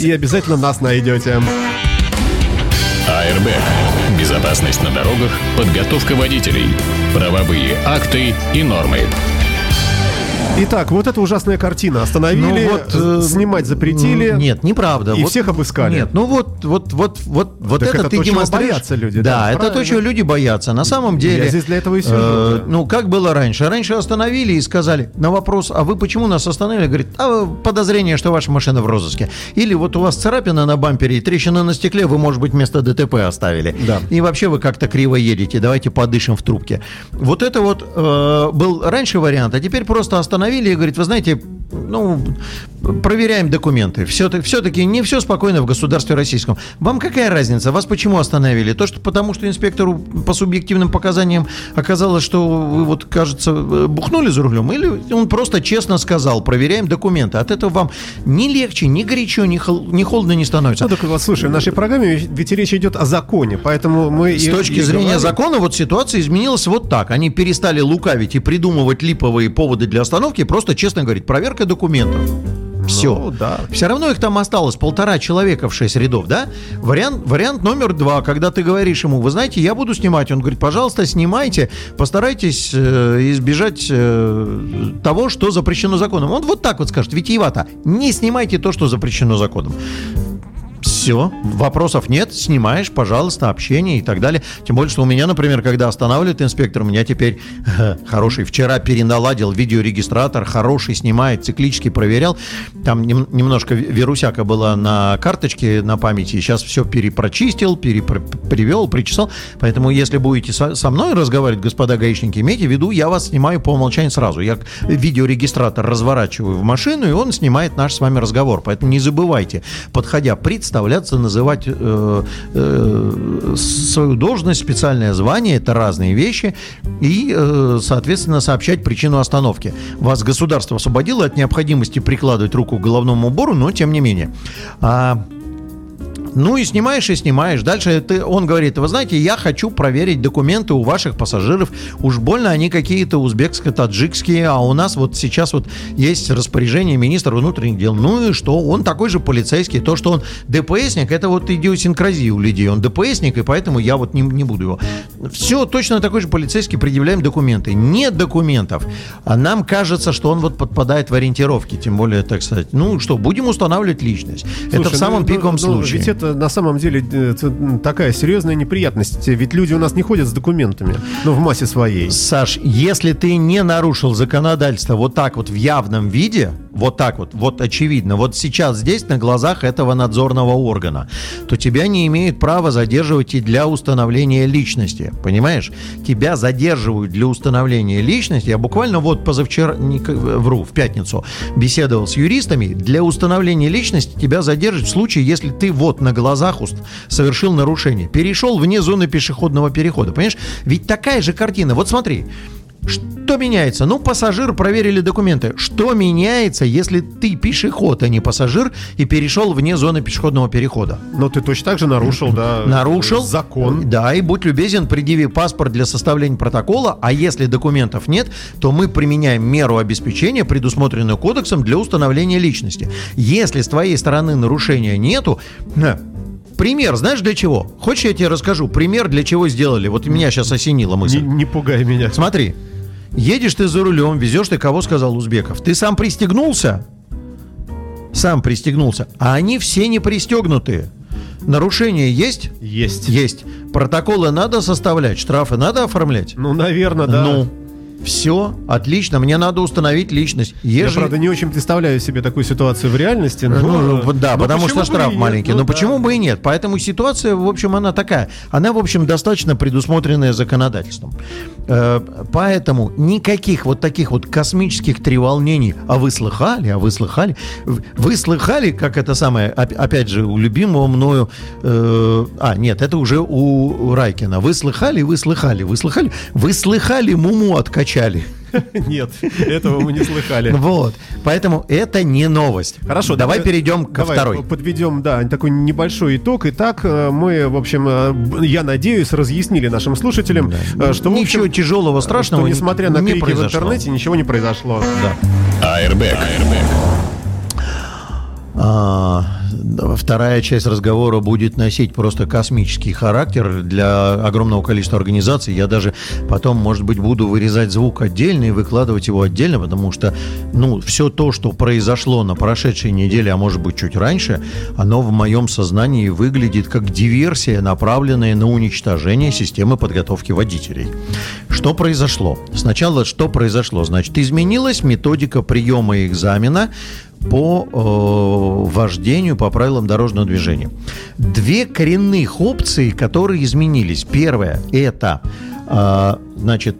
[0.00, 1.40] И обязательно нас найдете.
[3.08, 4.18] АРБ.
[4.18, 6.68] Безопасность на дорогах, подготовка водителей,
[7.14, 9.00] правовые акты и нормы.
[10.58, 12.02] Итак, вот эта ужасная картина.
[12.02, 14.32] Остановили, Ну вот, э, снимать запретили.
[14.36, 15.12] Нет, неправда.
[15.12, 15.96] И всех обыскали.
[15.96, 18.70] Нет, ну вот, вот, вот, вот, вот Так это, это ты то, демонстрируешь.
[18.70, 19.84] боятся люди, Да, да, это то, правильно.
[19.84, 20.72] чего люди боятся.
[20.72, 21.44] На самом деле.
[21.44, 22.64] Я здесь для этого и сижу, э.
[22.66, 23.68] Ну, как было раньше?
[23.68, 26.86] Раньше остановили и сказали на вопрос, а вы почему нас остановили?
[26.86, 29.28] Говорит, а подозрение, что ваша машина в розыске.
[29.56, 32.80] Или вот у вас царапина на бампере и трещина на стекле, вы, может быть, вместо
[32.80, 33.76] ДТП оставили.
[33.86, 34.00] Да.
[34.08, 36.80] И вообще вы как-то криво едете, давайте подышим в трубке.
[37.12, 41.40] Вот это вот э, был раньше вариант, а теперь просто остановили и говорит, вы знаете,
[41.72, 42.20] ну,
[43.02, 44.04] проверяем документы.
[44.04, 46.56] Все-таки, все-таки не все спокойно в государстве российском.
[46.78, 47.72] Вам какая разница?
[47.72, 48.72] Вас почему остановили?
[48.72, 53.52] То, что потому что инспектору по субъективным показаниям оказалось, что вы вот, кажется,
[53.88, 57.38] бухнули за рулем, или он просто честно сказал, проверяем документы.
[57.38, 57.90] От этого вам
[58.24, 60.84] ни легче, ни горячо, ни, хол- ни холодно не становится.
[60.84, 64.38] Ну, так вот, слушай, в нашей программе ведь речь идет о законе, поэтому мы...
[64.38, 67.10] С и- точки и зрения говорим- закона, вот ситуация изменилась вот так.
[67.10, 72.20] Они перестали лукавить и придумывать липовые поводы для остановки, просто честно говорить, проверка документов.
[72.86, 73.14] Все.
[73.14, 73.60] Ну, да.
[73.70, 76.46] Все равно их там осталось полтора человека в шесть рядов, да?
[76.78, 80.30] Вариант, вариант номер два, когда ты говоришь ему, вы знаете, я буду снимать.
[80.30, 86.32] Он говорит, пожалуйста, снимайте, постарайтесь э, избежать э, того, что запрещено законом.
[86.32, 89.74] Он вот так вот скажет, витиевато, не снимайте то, что запрещено законом.
[91.06, 94.42] Все, вопросов нет, снимаешь, пожалуйста, общение и так далее.
[94.64, 97.38] Тем более, что у меня, например, когда останавливает инспектор, у меня теперь
[97.78, 102.36] э, хороший, вчера переналадил видеорегистратор, хороший, снимает, циклически проверял.
[102.84, 106.40] Там нем- немножко ви- вирусяка была на карточке, на памяти.
[106.40, 109.30] Сейчас все перепрочистил, перепривел, причесал.
[109.60, 113.60] Поэтому, если будете со, со мной разговаривать, господа гаишники, имейте в виду, я вас снимаю
[113.60, 114.40] по умолчанию сразу.
[114.40, 118.60] Я видеорегистратор разворачиваю в машину, и он снимает наш с вами разговор.
[118.60, 120.34] Поэтому не забывайте, подходя,
[120.96, 122.22] представляться, называть э,
[122.54, 126.54] э, свою должность, специальное звание, это разные вещи,
[127.00, 129.74] и, э, соответственно, сообщать причину остановки.
[129.98, 134.32] Вас государство освободило от необходимости прикладывать руку к головному убору, но тем не менее.
[134.80, 135.24] А,
[136.36, 137.62] ну и снимаешь, и снимаешь.
[137.62, 141.70] Дальше ты, он говорит, вы знаете, я хочу проверить документы у ваших пассажиров.
[142.00, 147.78] Уж больно они какие-то узбекско-таджикские, а у нас вот сейчас вот есть распоряжение министра внутренних
[147.78, 147.94] дел.
[147.94, 148.60] Ну и что?
[148.60, 149.80] Он такой же полицейский.
[149.80, 152.68] То, что он ДПСник, это вот идиосинкразия у людей.
[152.68, 154.80] Он ДПСник, и поэтому я вот не, не буду его.
[155.32, 157.72] Все точно такой же полицейский, предъявляем документы.
[157.72, 158.86] Нет документов.
[159.24, 161.76] А нам кажется, что он вот подпадает в ориентировки.
[161.76, 164.44] Тем более, так сказать, ну что, будем устанавливать личность.
[164.66, 165.98] это Слушай, в самом ну, пиковом ну, случае.
[165.98, 167.34] Ведь это на самом деле э,
[167.82, 169.26] такая серьезная неприятность.
[169.28, 172.10] Ведь люди у нас не ходят с документами, ну, в массе своей.
[172.10, 177.30] Саш, если ты не нарушил законодательство вот так вот в явном виде, вот так вот,
[177.32, 181.08] вот очевидно, вот сейчас здесь на глазах этого надзорного органа,
[181.48, 185.72] то тебя не имеют права задерживать и для установления личности, понимаешь?
[186.06, 188.50] Тебя задерживают для установления личности.
[188.50, 191.24] Я буквально вот позавчера, не, вру, в пятницу
[191.56, 192.66] беседовал с юристами.
[192.66, 196.76] Для установления личности тебя задержат в случае, если ты вот на глазах уст-
[197.08, 200.36] совершил нарушение, перешел вне зоны пешеходного перехода, понимаешь?
[200.64, 201.74] Ведь такая же картина.
[201.74, 202.24] Вот смотри,
[202.86, 203.86] что меняется?
[203.86, 205.54] Ну, пассажир проверили документы.
[205.56, 210.98] Что меняется, если ты пешеход, а не пассажир, и перешел вне зоны пешеходного перехода?
[211.12, 213.90] Но ты точно так же нарушил, да, Нарушил закон.
[213.90, 218.28] Да, и будь любезен, предъяви паспорт для составления протокола, а если документов нет,
[218.60, 222.88] то мы применяем меру обеспечения, предусмотренную кодексом для установления личности.
[223.16, 225.40] Если с твоей стороны нарушения нету,
[225.74, 225.98] на,
[226.56, 227.70] Пример, знаешь для чего?
[227.80, 228.66] Хочешь, я тебе расскажу?
[228.66, 229.88] Пример, для чего сделали.
[229.88, 231.20] Вот меня сейчас осенила Не, мысль.
[231.20, 232.10] не пугай меня.
[232.10, 232.54] Смотри,
[233.12, 235.60] едешь ты за рулем, везешь ты кого, сказал Узбеков.
[235.62, 236.86] Ты сам пристегнулся?
[238.12, 239.08] Сам пристегнулся.
[239.18, 240.90] А они все не пристегнутые.
[241.42, 242.50] Нарушение есть?
[242.60, 243.08] Есть.
[243.08, 243.44] Есть.
[243.72, 246.34] Протоколы надо составлять, штрафы надо оформлять?
[246.36, 247.22] Ну, наверное, да.
[247.22, 247.48] Ну,
[248.04, 250.54] Все, отлично, мне надо установить личность.
[250.62, 253.46] Я, Ежели- правда, не очень представляю себе такую ситуацию в реальности.
[253.46, 255.50] Но, Ну, да, но потому что штраф маленький.
[255.52, 255.72] Ну но да.
[255.72, 256.40] почему бы и нет?
[256.42, 258.28] Поэтому ситуация, в общем, она такая.
[258.50, 261.12] Она, в общем, достаточно предусмотренная законодательством.
[261.68, 262.00] Э,
[262.32, 265.74] Поэтому никаких вот таких вот космических треволнений.
[265.88, 266.68] А вы слыхали?
[266.68, 267.36] А вы слыхали?
[267.64, 271.28] Вы слыхали, как это самое, оп- опять же, у любимого мною...
[271.62, 274.40] э, А, нет, это уже у Райкина.
[274.40, 275.02] Вы слыхали?
[275.02, 275.62] Вы слыхали?
[275.64, 276.12] Вы слыхали?
[276.34, 277.14] Вы слыхали?
[277.14, 277.56] Муму
[277.86, 278.24] откачали.
[278.86, 280.50] Нет, этого мы не слыхали.
[280.50, 280.94] Вот.
[281.24, 282.78] Поэтому это не новость.
[282.86, 284.42] Хорошо, давай перейдем ко давай второй.
[284.42, 286.46] Подведем, да, такой небольшой итог.
[286.46, 292.00] Итак, э, мы, в общем, э, я надеюсь, разъяснили нашим слушателям, э, что, Ничего тяжелого,
[292.00, 294.82] страшного что, несмотря на не крики в интернете, ничего не произошло.
[295.02, 295.80] Да.
[295.80, 296.18] Airbag.
[298.54, 299.35] А,
[299.96, 305.54] вторая часть разговора будет носить просто космический характер для огромного количества организаций.
[305.54, 305.94] Я даже
[306.28, 310.14] потом, может быть, буду вырезать звук отдельно и выкладывать его отдельно, потому что,
[310.52, 314.42] ну, все то, что произошло на прошедшей неделе, а может быть, чуть раньше,
[314.76, 320.88] оно в моем сознании выглядит как диверсия, направленная на уничтожение системы подготовки водителей.
[321.48, 322.38] Что произошло?
[322.54, 323.84] Сначала что произошло?
[323.84, 326.70] Значит, изменилась методика приема экзамена
[327.30, 330.70] по э, вождению по правилам дорожного движения.
[331.18, 334.04] Две коренных опции, которые изменились.
[334.04, 335.20] Первое– это,
[335.68, 336.76] э, значит,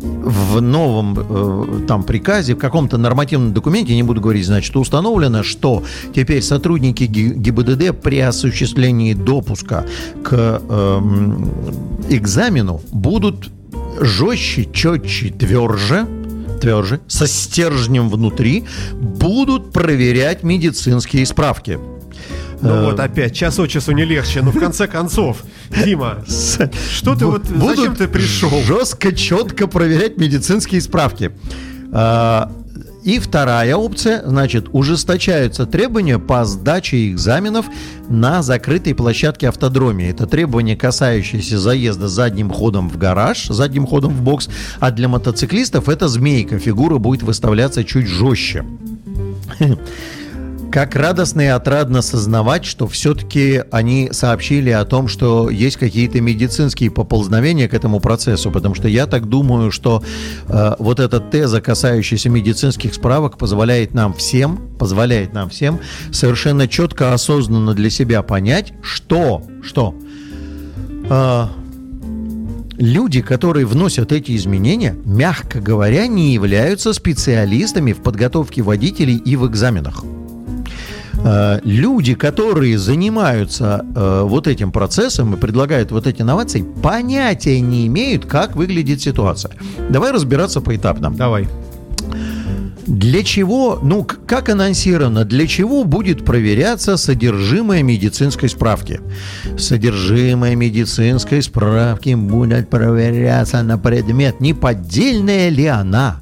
[0.00, 5.82] в новом э, там приказе, в каком-то нормативном документе, не буду говорить, значит, установлено, что
[6.14, 9.86] теперь сотрудники Ги- ГИБДД при осуществлении допуска
[10.22, 11.50] к эм,
[12.08, 13.50] экзамену будут
[14.00, 16.06] жестче, четче, тверже,
[16.60, 21.78] тверже, со стержнем внутри, будут проверять медицинские справки.
[22.62, 24.42] Ну Э, вот опять, час от часу не легче.
[24.42, 25.42] Ну, в конце концов,
[25.84, 28.50] Дима, что ты вот, зачем ты пришел?
[28.62, 31.32] Жестко, четко проверять медицинские справки.
[31.92, 32.52] А,
[33.02, 37.66] И вторая опция, значит, ужесточаются требования по сдаче экзаменов
[38.08, 40.10] на закрытой площадке автодроме.
[40.10, 44.48] Это требования, касающиеся заезда задним ходом в гараж, задним ходом в бокс,
[44.80, 48.64] а для мотоциклистов это змейка, фигура будет выставляться чуть жестче.
[50.70, 56.92] Как радостно и отрадно сознавать, что все-таки они сообщили о том, что есть какие-то медицинские
[56.92, 60.04] поползновения к этому процессу, потому что я так думаю, что
[60.46, 65.80] э, вот эта теза, касающаяся медицинских справок, позволяет нам всем, позволяет нам всем
[66.12, 69.96] совершенно четко, осознанно для себя понять, что, что
[71.08, 71.46] э,
[72.78, 79.48] люди, которые вносят эти изменения, мягко говоря, не являются специалистами в подготовке водителей и в
[79.48, 80.04] экзаменах.
[81.24, 87.86] Э, Люди, которые занимаются э, вот этим процессом и предлагают вот эти инновации, понятия не
[87.86, 89.52] имеют, как выглядит ситуация.
[89.90, 91.10] Давай разбираться поэтапно.
[91.10, 91.48] Давай.
[92.86, 99.00] Для чего, ну, как анонсировано, для чего будет проверяться содержимое медицинской справки?
[99.56, 106.20] Содержимое медицинской справки будет проверяться на предмет, не поддельная ли она,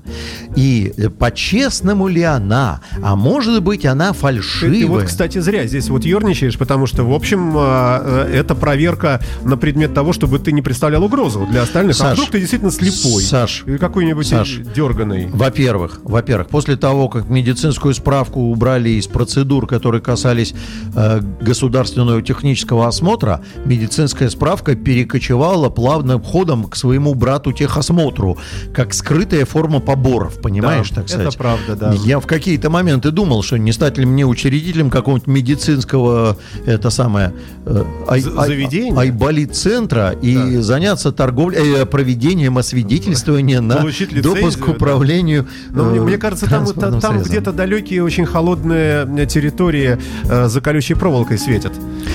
[0.58, 4.86] и э, по-честному ли она, а может быть она Ты, ты фальшивая.
[4.86, 9.56] вот, кстати, зря здесь вот ерничаешь, потому что, в общем, а, э, это проверка на
[9.56, 11.94] предмет того, чтобы ты не представлял угрозу для остальных.
[11.94, 13.22] а Саш, вдруг ты действительно слепой?
[13.22, 14.58] Саш, Или какой-нибудь Саш.
[14.74, 15.28] дерганый.
[15.28, 20.54] Во-первых, во-первых, после того, как медицинскую справку убрали из процедур, которые касались
[20.96, 28.38] э, государственного технического осмотра, медицинская справка перекочевала плавным ходом к своему брату техосмотру,
[28.74, 31.28] как скрытая форма поборов, понимаешь, Да, так сказать?
[31.28, 31.92] это правда, да.
[32.04, 37.32] Я в какие-то моменты думал, что не стать ли мне учредителем какого-нибудь медицинского, это самое,
[37.66, 38.96] э, ай- заведения?
[38.98, 44.72] айболит-центра и заняться торговлей, э, проведением освидетельствования на Получить допуск лицензию, к да.
[44.72, 45.46] управлению.
[45.70, 47.22] Но мне, э, мне кажется, там, там средством.
[47.22, 51.72] где-то далекие, очень холодные э, территории э, за колючей проволокой светят.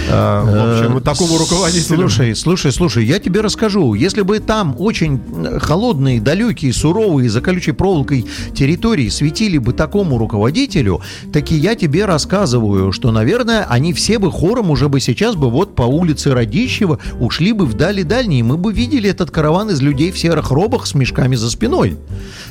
[0.09, 1.97] Э, в общем, Э, такому руководителю.
[2.09, 3.93] Слушай, слушай, слушай, я тебе расскажу.
[3.93, 10.17] Если бы там очень э, холодные, далекие, суровые, за колючей проволокой территории светили бы такому
[10.17, 15.49] руководителю, таки я тебе рассказываю, что, наверное, они все бы хором уже бы сейчас бы
[15.49, 20.11] вот по улице Радищева ушли бы вдали дальние, мы бы видели этот караван из людей
[20.11, 21.97] в серых робах с мешками за спиной.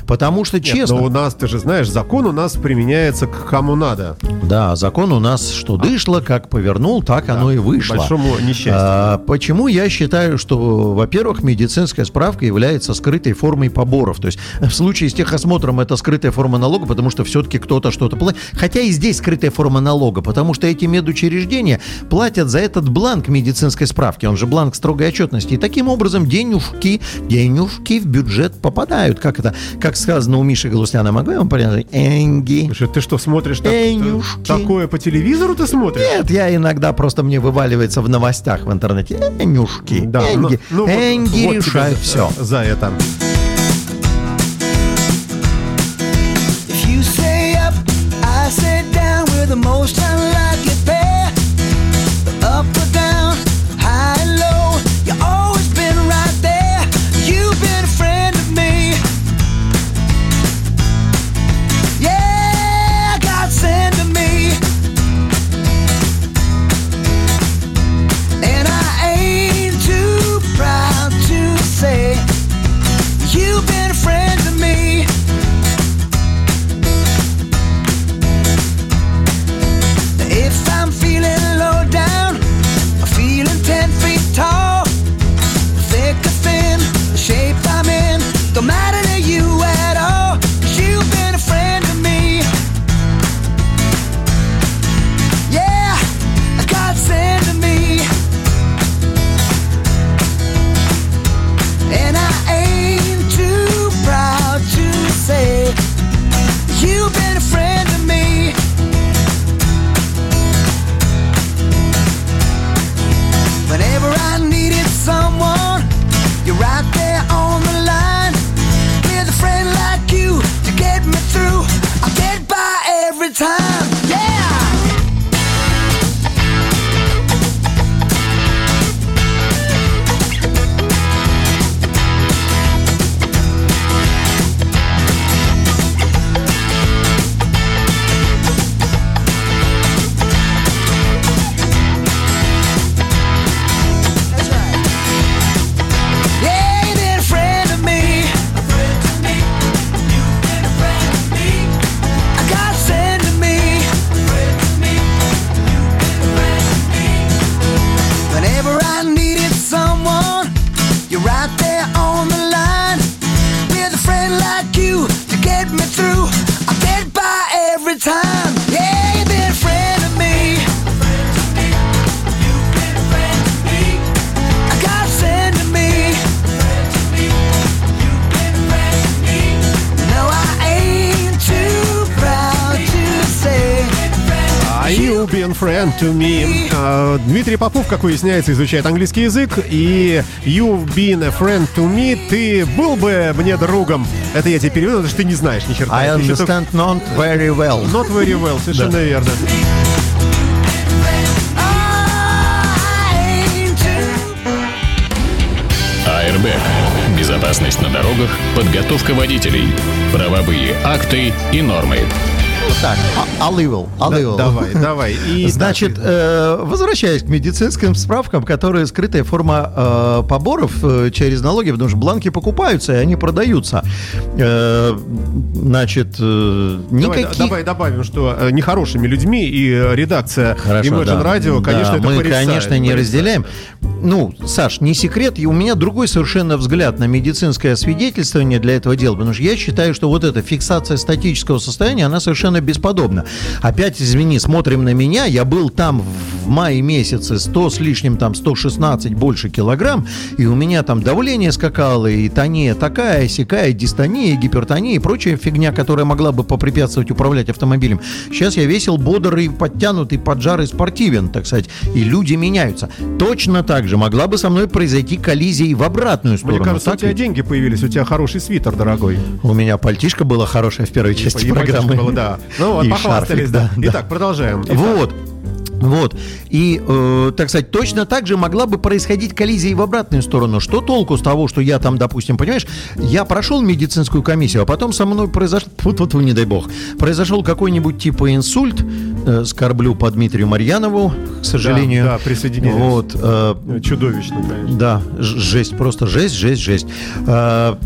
[0.06, 0.96] Потому что, Нет, честно...
[0.96, 4.16] но у нас, ты же знаешь, закон у нас применяется к кому надо.
[4.42, 7.96] Да, закон у нас что дышло, как повернул, так оно и вышло.
[7.96, 8.72] большому несчастью.
[8.74, 14.18] А, почему я считаю, что, во-первых, медицинская справка является скрытой формой поборов.
[14.18, 18.16] То есть в случае с техосмотром это скрытая форма налога, потому что все-таки кто-то что-то
[18.16, 18.40] платит.
[18.54, 23.86] Хотя и здесь скрытая форма налога, потому что эти медучреждения платят за этот бланк медицинской
[23.86, 24.26] справки.
[24.26, 25.54] Он же бланк строгой отчетности.
[25.54, 29.20] И таким образом денежки, денежки в бюджет попадают.
[29.20, 31.86] Как это, как сказано у Миши Галустяна, могу я вам понять?
[31.92, 32.66] Энги.
[32.66, 34.46] Слушай, ты что, смотришь так- Энюшки.
[34.46, 36.02] такое по телевизору ты смотришь?
[36.16, 39.20] Нет, я иногда просто мне вываливается в новостях в интернете.
[39.38, 42.30] Энюшки, Да, Энги, ну- ну Энги вот решают все.
[42.38, 42.92] За это.
[187.62, 189.56] Попов, как выясняется, изучает английский язык.
[189.70, 192.18] И you've been a friend to me.
[192.28, 194.04] Ты был бы мне другом.
[194.34, 195.96] Это я тебе переведу, потому что ты не знаешь ни черта.
[195.96, 197.88] I еще только- understand not very well.
[197.92, 199.30] Not very well, совершенно верно.
[203.14, 204.10] Ain't too
[206.04, 207.16] АРБ.
[207.16, 209.68] Безопасность на дорогах, подготовка водителей,
[210.12, 212.00] правовые акты и нормы.
[212.80, 214.36] Так, а- Алывал, алывал.
[214.36, 215.16] Давай, давай.
[215.28, 221.70] И Значит, э, возвращаясь к медицинским справкам, которые скрытая форма э, поборов э, через налоги,
[221.70, 223.84] потому что бланки покупаются и они продаются.
[224.36, 224.96] Э,
[225.54, 227.38] значит, э, Давай, никаких...
[227.38, 231.36] давай добавим, что э, нехорошими людьми и э, редакция Хорошо, Imagine да.
[231.36, 232.98] Radio, конечно, Да, это мы, порицает, конечно, не порицает.
[232.98, 233.46] разделяем.
[234.04, 238.96] Ну, Саш, не секрет, и у меня другой совершенно взгляд на медицинское освидетельствование для этого
[238.96, 243.24] дела, потому что я считаю, что вот эта фиксация статического состояния, она совершенно бесподобна.
[243.60, 246.02] Опять, извини, смотрим на меня, я был там
[246.44, 250.06] в мае месяце 100 с лишним, там 116 больше килограмм,
[250.38, 255.72] и у меня там давление скакало, и тония такая, сякая, дистония, гипертония и прочая фигня,
[255.72, 258.00] которая могла бы попрепятствовать управлять автомобилем.
[258.30, 262.88] Сейчас я весел, бодрый, подтянутый, поджарый, спортивен, так сказать, и люди меняются.
[263.18, 266.58] Точно так же могла бы со мной произойти коллизия и в обратную сторону.
[266.58, 267.18] Мне кажется, у так тебя ведь?
[267.18, 269.18] деньги появились, у тебя хороший свитер, дорогой.
[269.42, 271.94] У меня пальтишко было хорошее в первой части И программы.
[271.94, 272.38] было, да.
[272.58, 273.70] Ну вот, И похвастались, шарфик, да.
[273.76, 273.88] да.
[273.88, 274.62] Итак, продолжаем.
[274.64, 275.14] Итак, Вот.
[275.82, 276.16] Вот.
[276.48, 280.60] И, э, так сказать, точно так же могла бы происходить коллизия и в обратную сторону.
[280.60, 282.66] Что толку с того, что я там, допустим, понимаешь,
[282.96, 286.68] я прошел медицинскую комиссию, а потом со мной произошел, вот не дай бог,
[286.98, 288.84] произошел какой-нибудь типа инсульт,
[289.26, 291.12] э, скорблю по Дмитрию Марьянову,
[291.42, 292.04] к сожалению.
[292.04, 292.76] да, присоединяюсь.
[292.76, 293.12] Вот.
[293.14, 294.78] э, Чудовищно, конечно.
[294.78, 296.86] да, жесть, просто жесть, жесть, жесть.
[297.26, 297.78] А,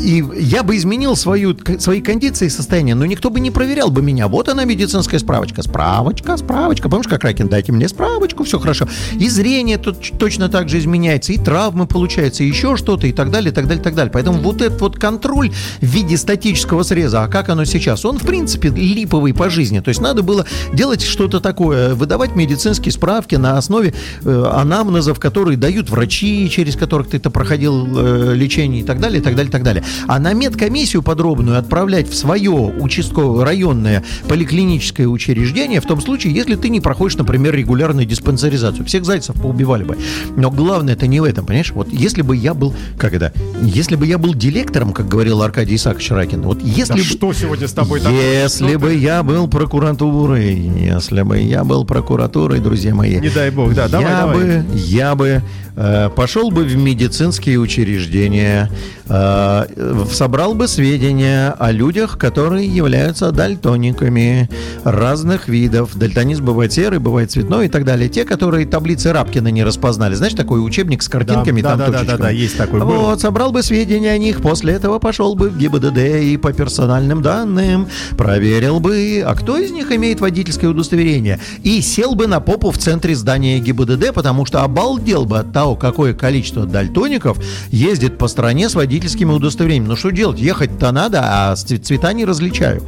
[0.00, 4.02] и я бы изменил свою, свои кондиции и состояние, но никто бы не проверял бы
[4.02, 4.28] меня.
[4.28, 5.62] Вот она медицинская справочка.
[5.62, 6.88] Справочка, справочка.
[6.88, 8.86] Помнишь, как Ракин, дайте мне справочку, все хорошо.
[9.18, 13.32] И зрение тут точно так же изменяется, и травмы получаются, и еще что-то, и так
[13.32, 14.12] далее, и так далее, и так далее.
[14.12, 15.50] Поэтому вот этот вот контроль
[15.80, 19.80] в виде статического среза, а как оно сейчас, он, в принципе, липовый по жизни.
[19.80, 25.56] То есть надо было делать что-то такое, выдавать медицинские справки на основе э, анамнезов, которые
[25.56, 29.48] дают врачи, через которых ты это проходил э, лечение и так далее, и так далее,
[29.48, 29.82] и так далее.
[30.06, 36.54] А на медкомиссию подробную отправлять в свое участковое районное поликлиническое учреждение в том случае, если
[36.54, 38.84] ты не проходишь, например, регулярную диспансеризацию.
[38.86, 39.96] Всех зайцев поубивали бы.
[40.36, 41.72] Но главное это не в этом, понимаешь?
[41.72, 45.76] Вот если бы я был, как это, если бы я был директором, как говорил Аркадий
[45.76, 47.04] Исаакович Ракин, вот если Да бы...
[47.04, 48.42] что сегодня с тобой такое?
[48.42, 53.28] Если Что бы ты- я был прокуратурой, если бы я был прокуратурой, друзья мои, Не
[53.30, 54.36] дай бог, да, давай, я давай.
[54.36, 55.42] бы, я бы
[55.76, 58.70] э, пошел бы в медицинские учреждения,
[59.08, 64.48] э, собрал бы сведения о людях, которые являются дальтониками
[64.84, 65.96] разных видов.
[65.96, 68.08] Дальтонизм бывает серый, бывает цветной и так далее.
[68.08, 70.14] Те, которые таблицы Рапкина не распознали.
[70.14, 72.86] Знаешь, такой учебник с картинками, да, там да, да, да, да, есть такой, был.
[72.86, 77.22] Вот, собрал бы сведения о них, после этого пошел бы в ГИБДД и по персональным
[77.22, 77.86] данным
[78.16, 81.38] проверил бы, а кто из них имеет водительское удостоверение.
[81.62, 85.76] И сел бы на попу в центре здания ГИБДД, потому что обалдел бы от того,
[85.76, 87.38] какое количество дальтоников
[87.70, 89.88] ездит по стране с водительскими удостоверениями.
[89.88, 90.40] Ну что делать?
[90.40, 92.82] Ехать-то надо, а цве- цвета не различаю.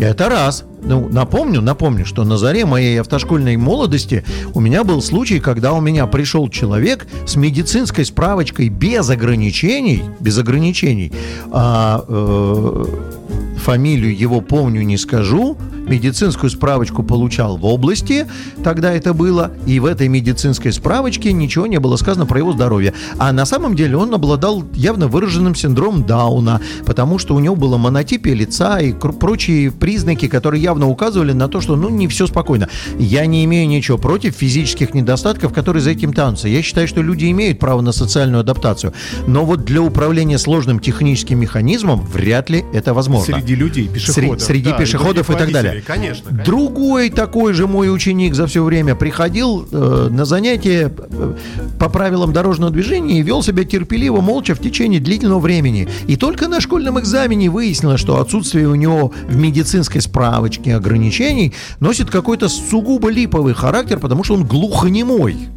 [0.00, 0.64] Это раз.
[0.82, 4.24] Ну, напомню, напомню, что на заре моей автошкольной молодости
[4.54, 10.38] у меня был случай, когда у меня пришел человек с медицинской справочкой без ограничений, без
[10.38, 11.12] ограничений,
[11.50, 12.84] а, э,
[13.58, 15.56] фамилию его помню, не скажу,
[15.88, 18.26] медицинскую справочку получал в области,
[18.62, 22.94] тогда это было, и в этой медицинской справочке ничего не было сказано про его здоровье.
[23.18, 27.76] А на самом деле он обладал явно выраженным синдромом Дауна, потому что у него было
[27.76, 32.68] монотипие лица и прочие признаки, которые явно указывали на то, что ну не все спокойно.
[32.98, 36.48] Я не имею ничего против физических недостатков, которые за этим тянутся.
[36.48, 38.92] Я считаю, что люди имеют право на социальную адаптацию.
[39.26, 43.36] Но вот для управления сложным техническим механизмом вряд ли это возможно.
[43.36, 44.36] Среди людей, пешеходов.
[44.36, 45.77] Сре- среди да, пешеходов других и так далее.
[45.86, 46.44] Конечно, конечно.
[46.44, 51.34] Другой такой же мой ученик за все время приходил э, на занятия э,
[51.78, 55.88] по правилам дорожного движения и вел себя терпеливо, молча в течение длительного времени.
[56.06, 62.10] И только на школьном экзамене выяснилось, что отсутствие у него в медицинской справочке ограничений носит
[62.10, 65.48] какой-то сугубо липовый характер, потому что он глухонемой.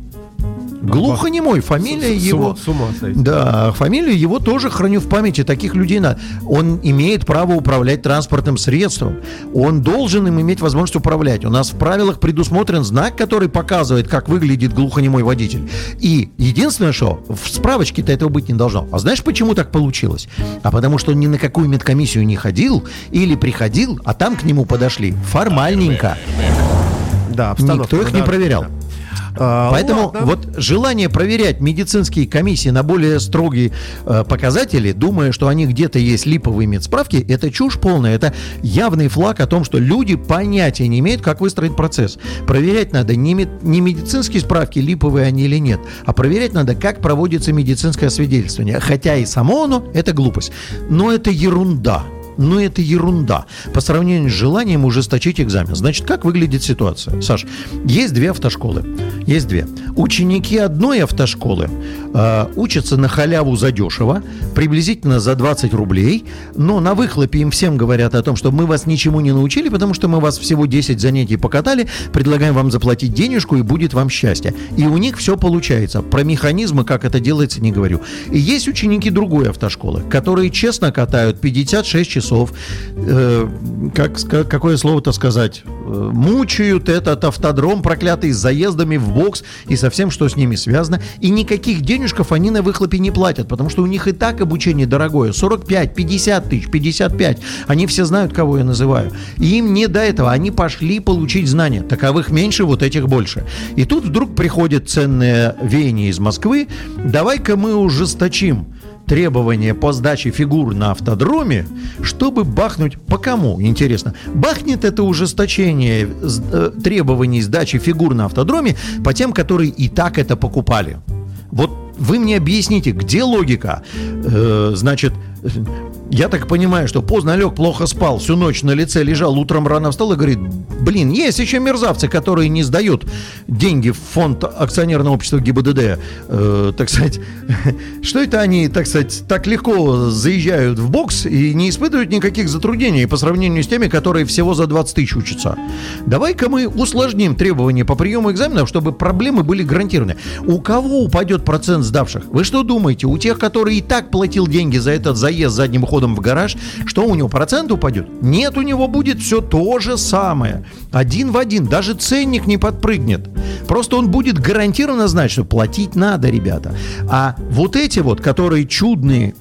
[0.81, 2.49] Глухонемой, фамилия С- с его...
[2.51, 2.87] ума- с ума.
[3.15, 5.43] Да, фамилию его тоже храню в памяти.
[5.43, 6.19] Таких людей надо.
[6.47, 9.17] Он имеет право управлять транспортным средством.
[9.53, 11.45] Он должен им иметь возможность управлять.
[11.45, 15.69] У нас в правилах предусмотрен знак, который показывает, как выглядит глухонемой водитель.
[15.99, 18.87] И единственное, что в справочке-то этого быть не должно.
[18.91, 20.27] А знаешь, почему так получилось?
[20.63, 24.43] А потому что он ни на какую медкомиссию не ходил или приходил, а там к
[24.43, 26.17] нему подошли формальненько.
[27.29, 28.63] Да, обстановка, Никто их не проверял.
[28.63, 28.69] да.
[29.37, 30.21] А, Поэтому ладно.
[30.21, 33.71] вот желание проверять медицинские комиссии на более строгие
[34.05, 38.15] э, показатели, думая, что они где-то есть липовые медсправки, это чушь полная.
[38.15, 42.17] Это явный флаг о том, что люди понятия не имеют, как выстроить процесс.
[42.45, 47.01] Проверять надо не, мед- не медицинские справки, липовые они или нет, а проверять надо, как
[47.01, 48.79] проводится медицинское освидетельствование.
[48.79, 50.51] Хотя и само оно– это глупость.
[50.89, 52.03] Но это ерунда.
[52.41, 55.75] Но это ерунда по сравнению с желанием ужесточить экзамен.
[55.75, 57.21] Значит, как выглядит ситуация?
[57.21, 57.45] Саш,
[57.85, 58.83] есть две автошколы.
[59.27, 59.67] Есть две.
[59.95, 61.69] Ученики одной автошколы
[62.13, 64.23] э, учатся на халяву задешево,
[64.55, 66.25] приблизительно за 20 рублей,
[66.55, 69.93] но на выхлопе им всем говорят о том, что мы вас ничему не научили, потому
[69.93, 74.53] что мы вас всего 10 занятий покатали, предлагаем вам заплатить денежку и будет вам счастье.
[74.77, 76.01] И у них все получается.
[76.01, 78.01] Про механизмы, как это делается, не говорю.
[78.31, 83.47] И есть ученики другой автошколы, которые честно катают 56 часов, э,
[83.93, 89.89] как, какое слово-то сказать, э, мучают этот автодром проклятый с заездами в бокс и со
[89.89, 91.01] всем, что с ними связано.
[91.19, 94.87] И никаких денежков они на выхлопе не платят, потому что у них и так обучение
[94.87, 95.31] дорогое.
[95.31, 97.39] 45, 50 тысяч, 55.
[97.67, 99.11] Они все знают, кого я называю.
[99.37, 100.31] И им не до этого.
[100.31, 101.81] Они пошли получить знания.
[101.81, 103.45] Таковых меньше, вот этих больше.
[103.75, 106.67] И тут вдруг приходит ценное веяние из Москвы.
[107.03, 108.67] Давай-ка мы ужесточим
[109.11, 111.67] требования по сдаче фигур на автодроме,
[112.01, 114.13] чтобы бахнуть по кому, интересно.
[114.33, 120.37] Бахнет это ужесточение э, требований сдачи фигур на автодроме по тем, которые и так это
[120.37, 120.99] покупали.
[121.51, 123.83] Вот вы мне объясните, где логика?
[124.23, 125.11] Э, значит,
[126.11, 129.91] я так понимаю, что поздно лег, плохо спал, всю ночь на лице лежал, утром рано
[129.91, 130.39] встал и говорит,
[130.81, 133.05] блин, есть еще мерзавцы, которые не сдают
[133.47, 135.99] деньги в фонд акционерного общества ГИБДД.
[136.27, 137.21] Э, так сказать,
[138.03, 143.07] что это они, так сказать, так легко заезжают в бокс и не испытывают никаких затруднений
[143.07, 145.57] по сравнению с теми, которые всего за 20 тысяч учатся.
[146.05, 150.17] Давай-ка мы усложним требования по приему экзаменов, чтобы проблемы были гарантированы.
[150.45, 152.25] У кого упадет процент сдавших?
[152.25, 153.07] Вы что думаете?
[153.07, 157.05] У тех, которые и так платил деньги за этот заезд задним ходом в гараж, что
[157.05, 158.07] у него процент упадет?
[158.21, 160.65] Нет, у него будет все то же самое.
[160.91, 161.67] Один в один.
[161.67, 163.29] Даже ценник не подпрыгнет.
[163.67, 166.75] Просто он будет гарантированно знать, что платить надо, ребята.
[167.09, 169.35] А вот эти вот, которые чудные,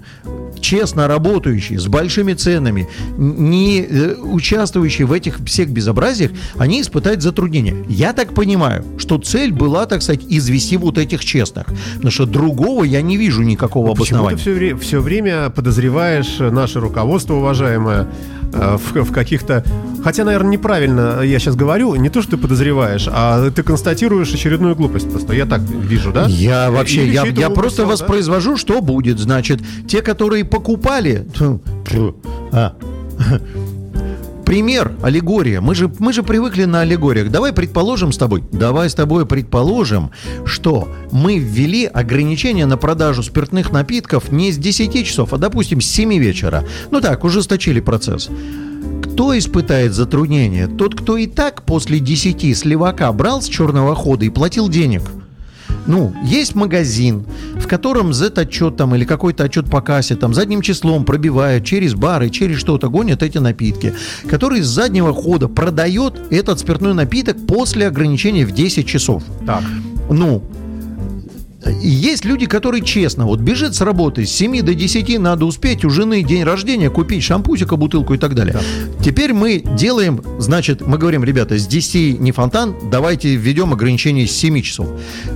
[0.60, 7.76] честно работающие, с большими ценами, не э, участвующие в этих всех безобразиях, они испытают затруднения.
[7.88, 11.66] Я так понимаю, что цель была, так сказать, извести вот этих честных.
[11.94, 14.76] Потому что другого я не вижу никакого Почему ты обоснования.
[14.76, 18.06] все, время подозреваешь э, наше руководство, уважаемое,
[18.52, 19.64] э, в, в каких-то...
[20.02, 21.94] Хотя, наверное, неправильно я сейчас говорю.
[21.94, 25.34] Не то, что ты подозреваешь, а ты констатируешь очередную глупость просто.
[25.34, 26.26] Я так вижу, да?
[26.26, 27.88] Я вообще, Или я, я просто да?
[27.88, 29.18] воспроизвожу, что будет.
[29.18, 31.26] Значит, те, которые покупали...
[32.52, 32.74] а.
[34.50, 35.60] Пример, аллегория.
[35.60, 37.30] Мы же, мы же привыкли на аллегориях.
[37.30, 40.10] Давай предположим с тобой, давай с тобой предположим,
[40.44, 45.86] что мы ввели ограничение на продажу спиртных напитков не с 10 часов, а, допустим, с
[45.86, 46.64] 7 вечера.
[46.90, 48.28] Ну так, ужесточили процесс.
[49.04, 50.66] Кто испытает затруднение?
[50.66, 55.02] Тот, кто и так после 10 с левака брал с черного хода и платил денег.
[55.90, 57.26] Ну, есть магазин,
[57.56, 62.30] в котором Z-отчет там или какой-то отчет по кассе там задним числом пробивают через бары,
[62.30, 63.92] через что-то гонят эти напитки,
[64.28, 69.24] который с заднего хода продает этот спиртной напиток после ограничения в 10 часов.
[69.44, 69.64] Так.
[70.08, 70.44] Ну,
[71.82, 75.90] есть люди, которые честно, вот бежит с работы, с 7 до 10 надо успеть, у
[75.90, 78.58] жены день рождения, купить шампусика, бутылку и так далее.
[79.04, 84.32] Теперь мы делаем, значит, мы говорим, ребята, с 10 не фонтан, давайте введем ограничение с
[84.32, 84.88] 7 часов.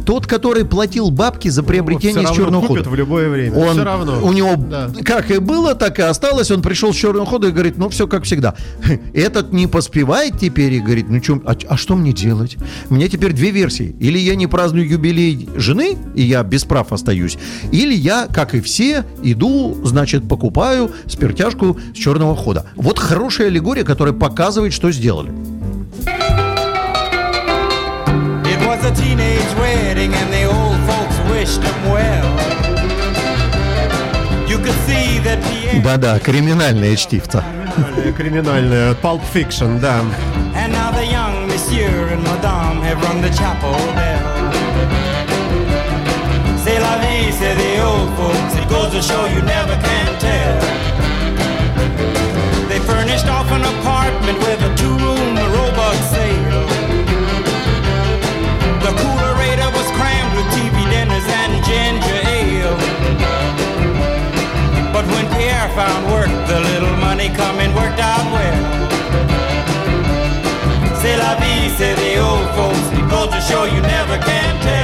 [0.06, 2.88] Тот, который платил бабки за приобретение Всё с черного хода.
[2.88, 3.56] в любое время.
[3.58, 4.20] Он, Все равно.
[4.22, 4.90] У него Да.
[5.04, 6.50] как и было, так и осталось.
[6.50, 8.54] Он пришел с черного хода и говорит, ну все как всегда.
[9.14, 12.56] Этот не поспевает теперь и говорит, ну чё, а, а что мне делать?
[12.90, 13.94] У меня теперь две версии.
[14.00, 17.36] Или я не праздную юбилей жены, и я без прав остаюсь.
[17.72, 22.66] Или я, как и все, иду, значит, покупаю спиртяжку с черного хода.
[22.76, 25.30] Вот хорошая аллегория, которая показывает, что сделали.
[28.44, 32.24] It was a teenage wedding and the old folks wished him well.
[34.48, 37.42] You could see that Pierre Да-да, криминальное чтивца.
[37.74, 38.94] Криминальная, Криминальная.
[39.02, 40.02] Pulp Fiction, да.
[40.54, 44.33] and now the young monsieur and madame have rung the chapel bell.
[48.52, 50.60] It goes to show you never can tell.
[52.68, 56.66] They furnished off an apartment with a two-room robot sale.
[58.84, 62.76] The coolerator was crammed with TV dinners and ginger ale.
[64.92, 68.60] But when Pierre found work, the little money coming worked out well.
[71.00, 72.86] C'est la vie, say the old folks.
[72.98, 74.83] It goes to show you never can tell.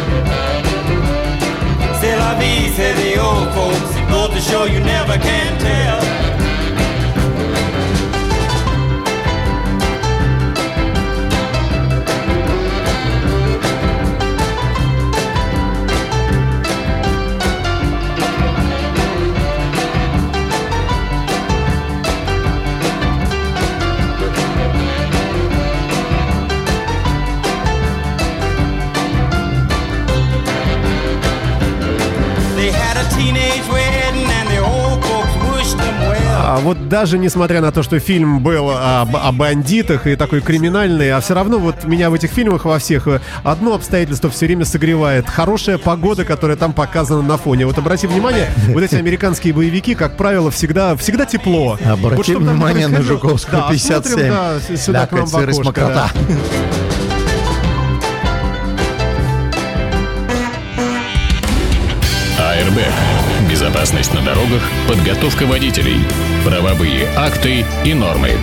[2.31, 3.93] La say the old folks.
[4.09, 6.40] Goes to show you never can tell.
[36.43, 40.41] А вот даже несмотря на то, что фильм был о, б- о бандитах и такой
[40.41, 44.47] криминальный, а все равно вот меня в этих фильмах во всех э, одно обстоятельство все
[44.47, 45.29] время согревает.
[45.29, 47.65] Хорошая погода, которая там показана на фоне.
[47.67, 51.77] Вот обрати внимание, вот эти американские боевики, как правило, всегда, всегда тепло.
[51.85, 54.01] Обрати Вот внимание на Жуковского, Да, 57.
[54.01, 56.11] смотрим, да, сюда Да, к нам в окошко, да.
[62.37, 63.10] Airbag.
[63.81, 65.97] Безопасность на дорогах, подготовка водителей,
[66.45, 68.33] правовые акты и нормы.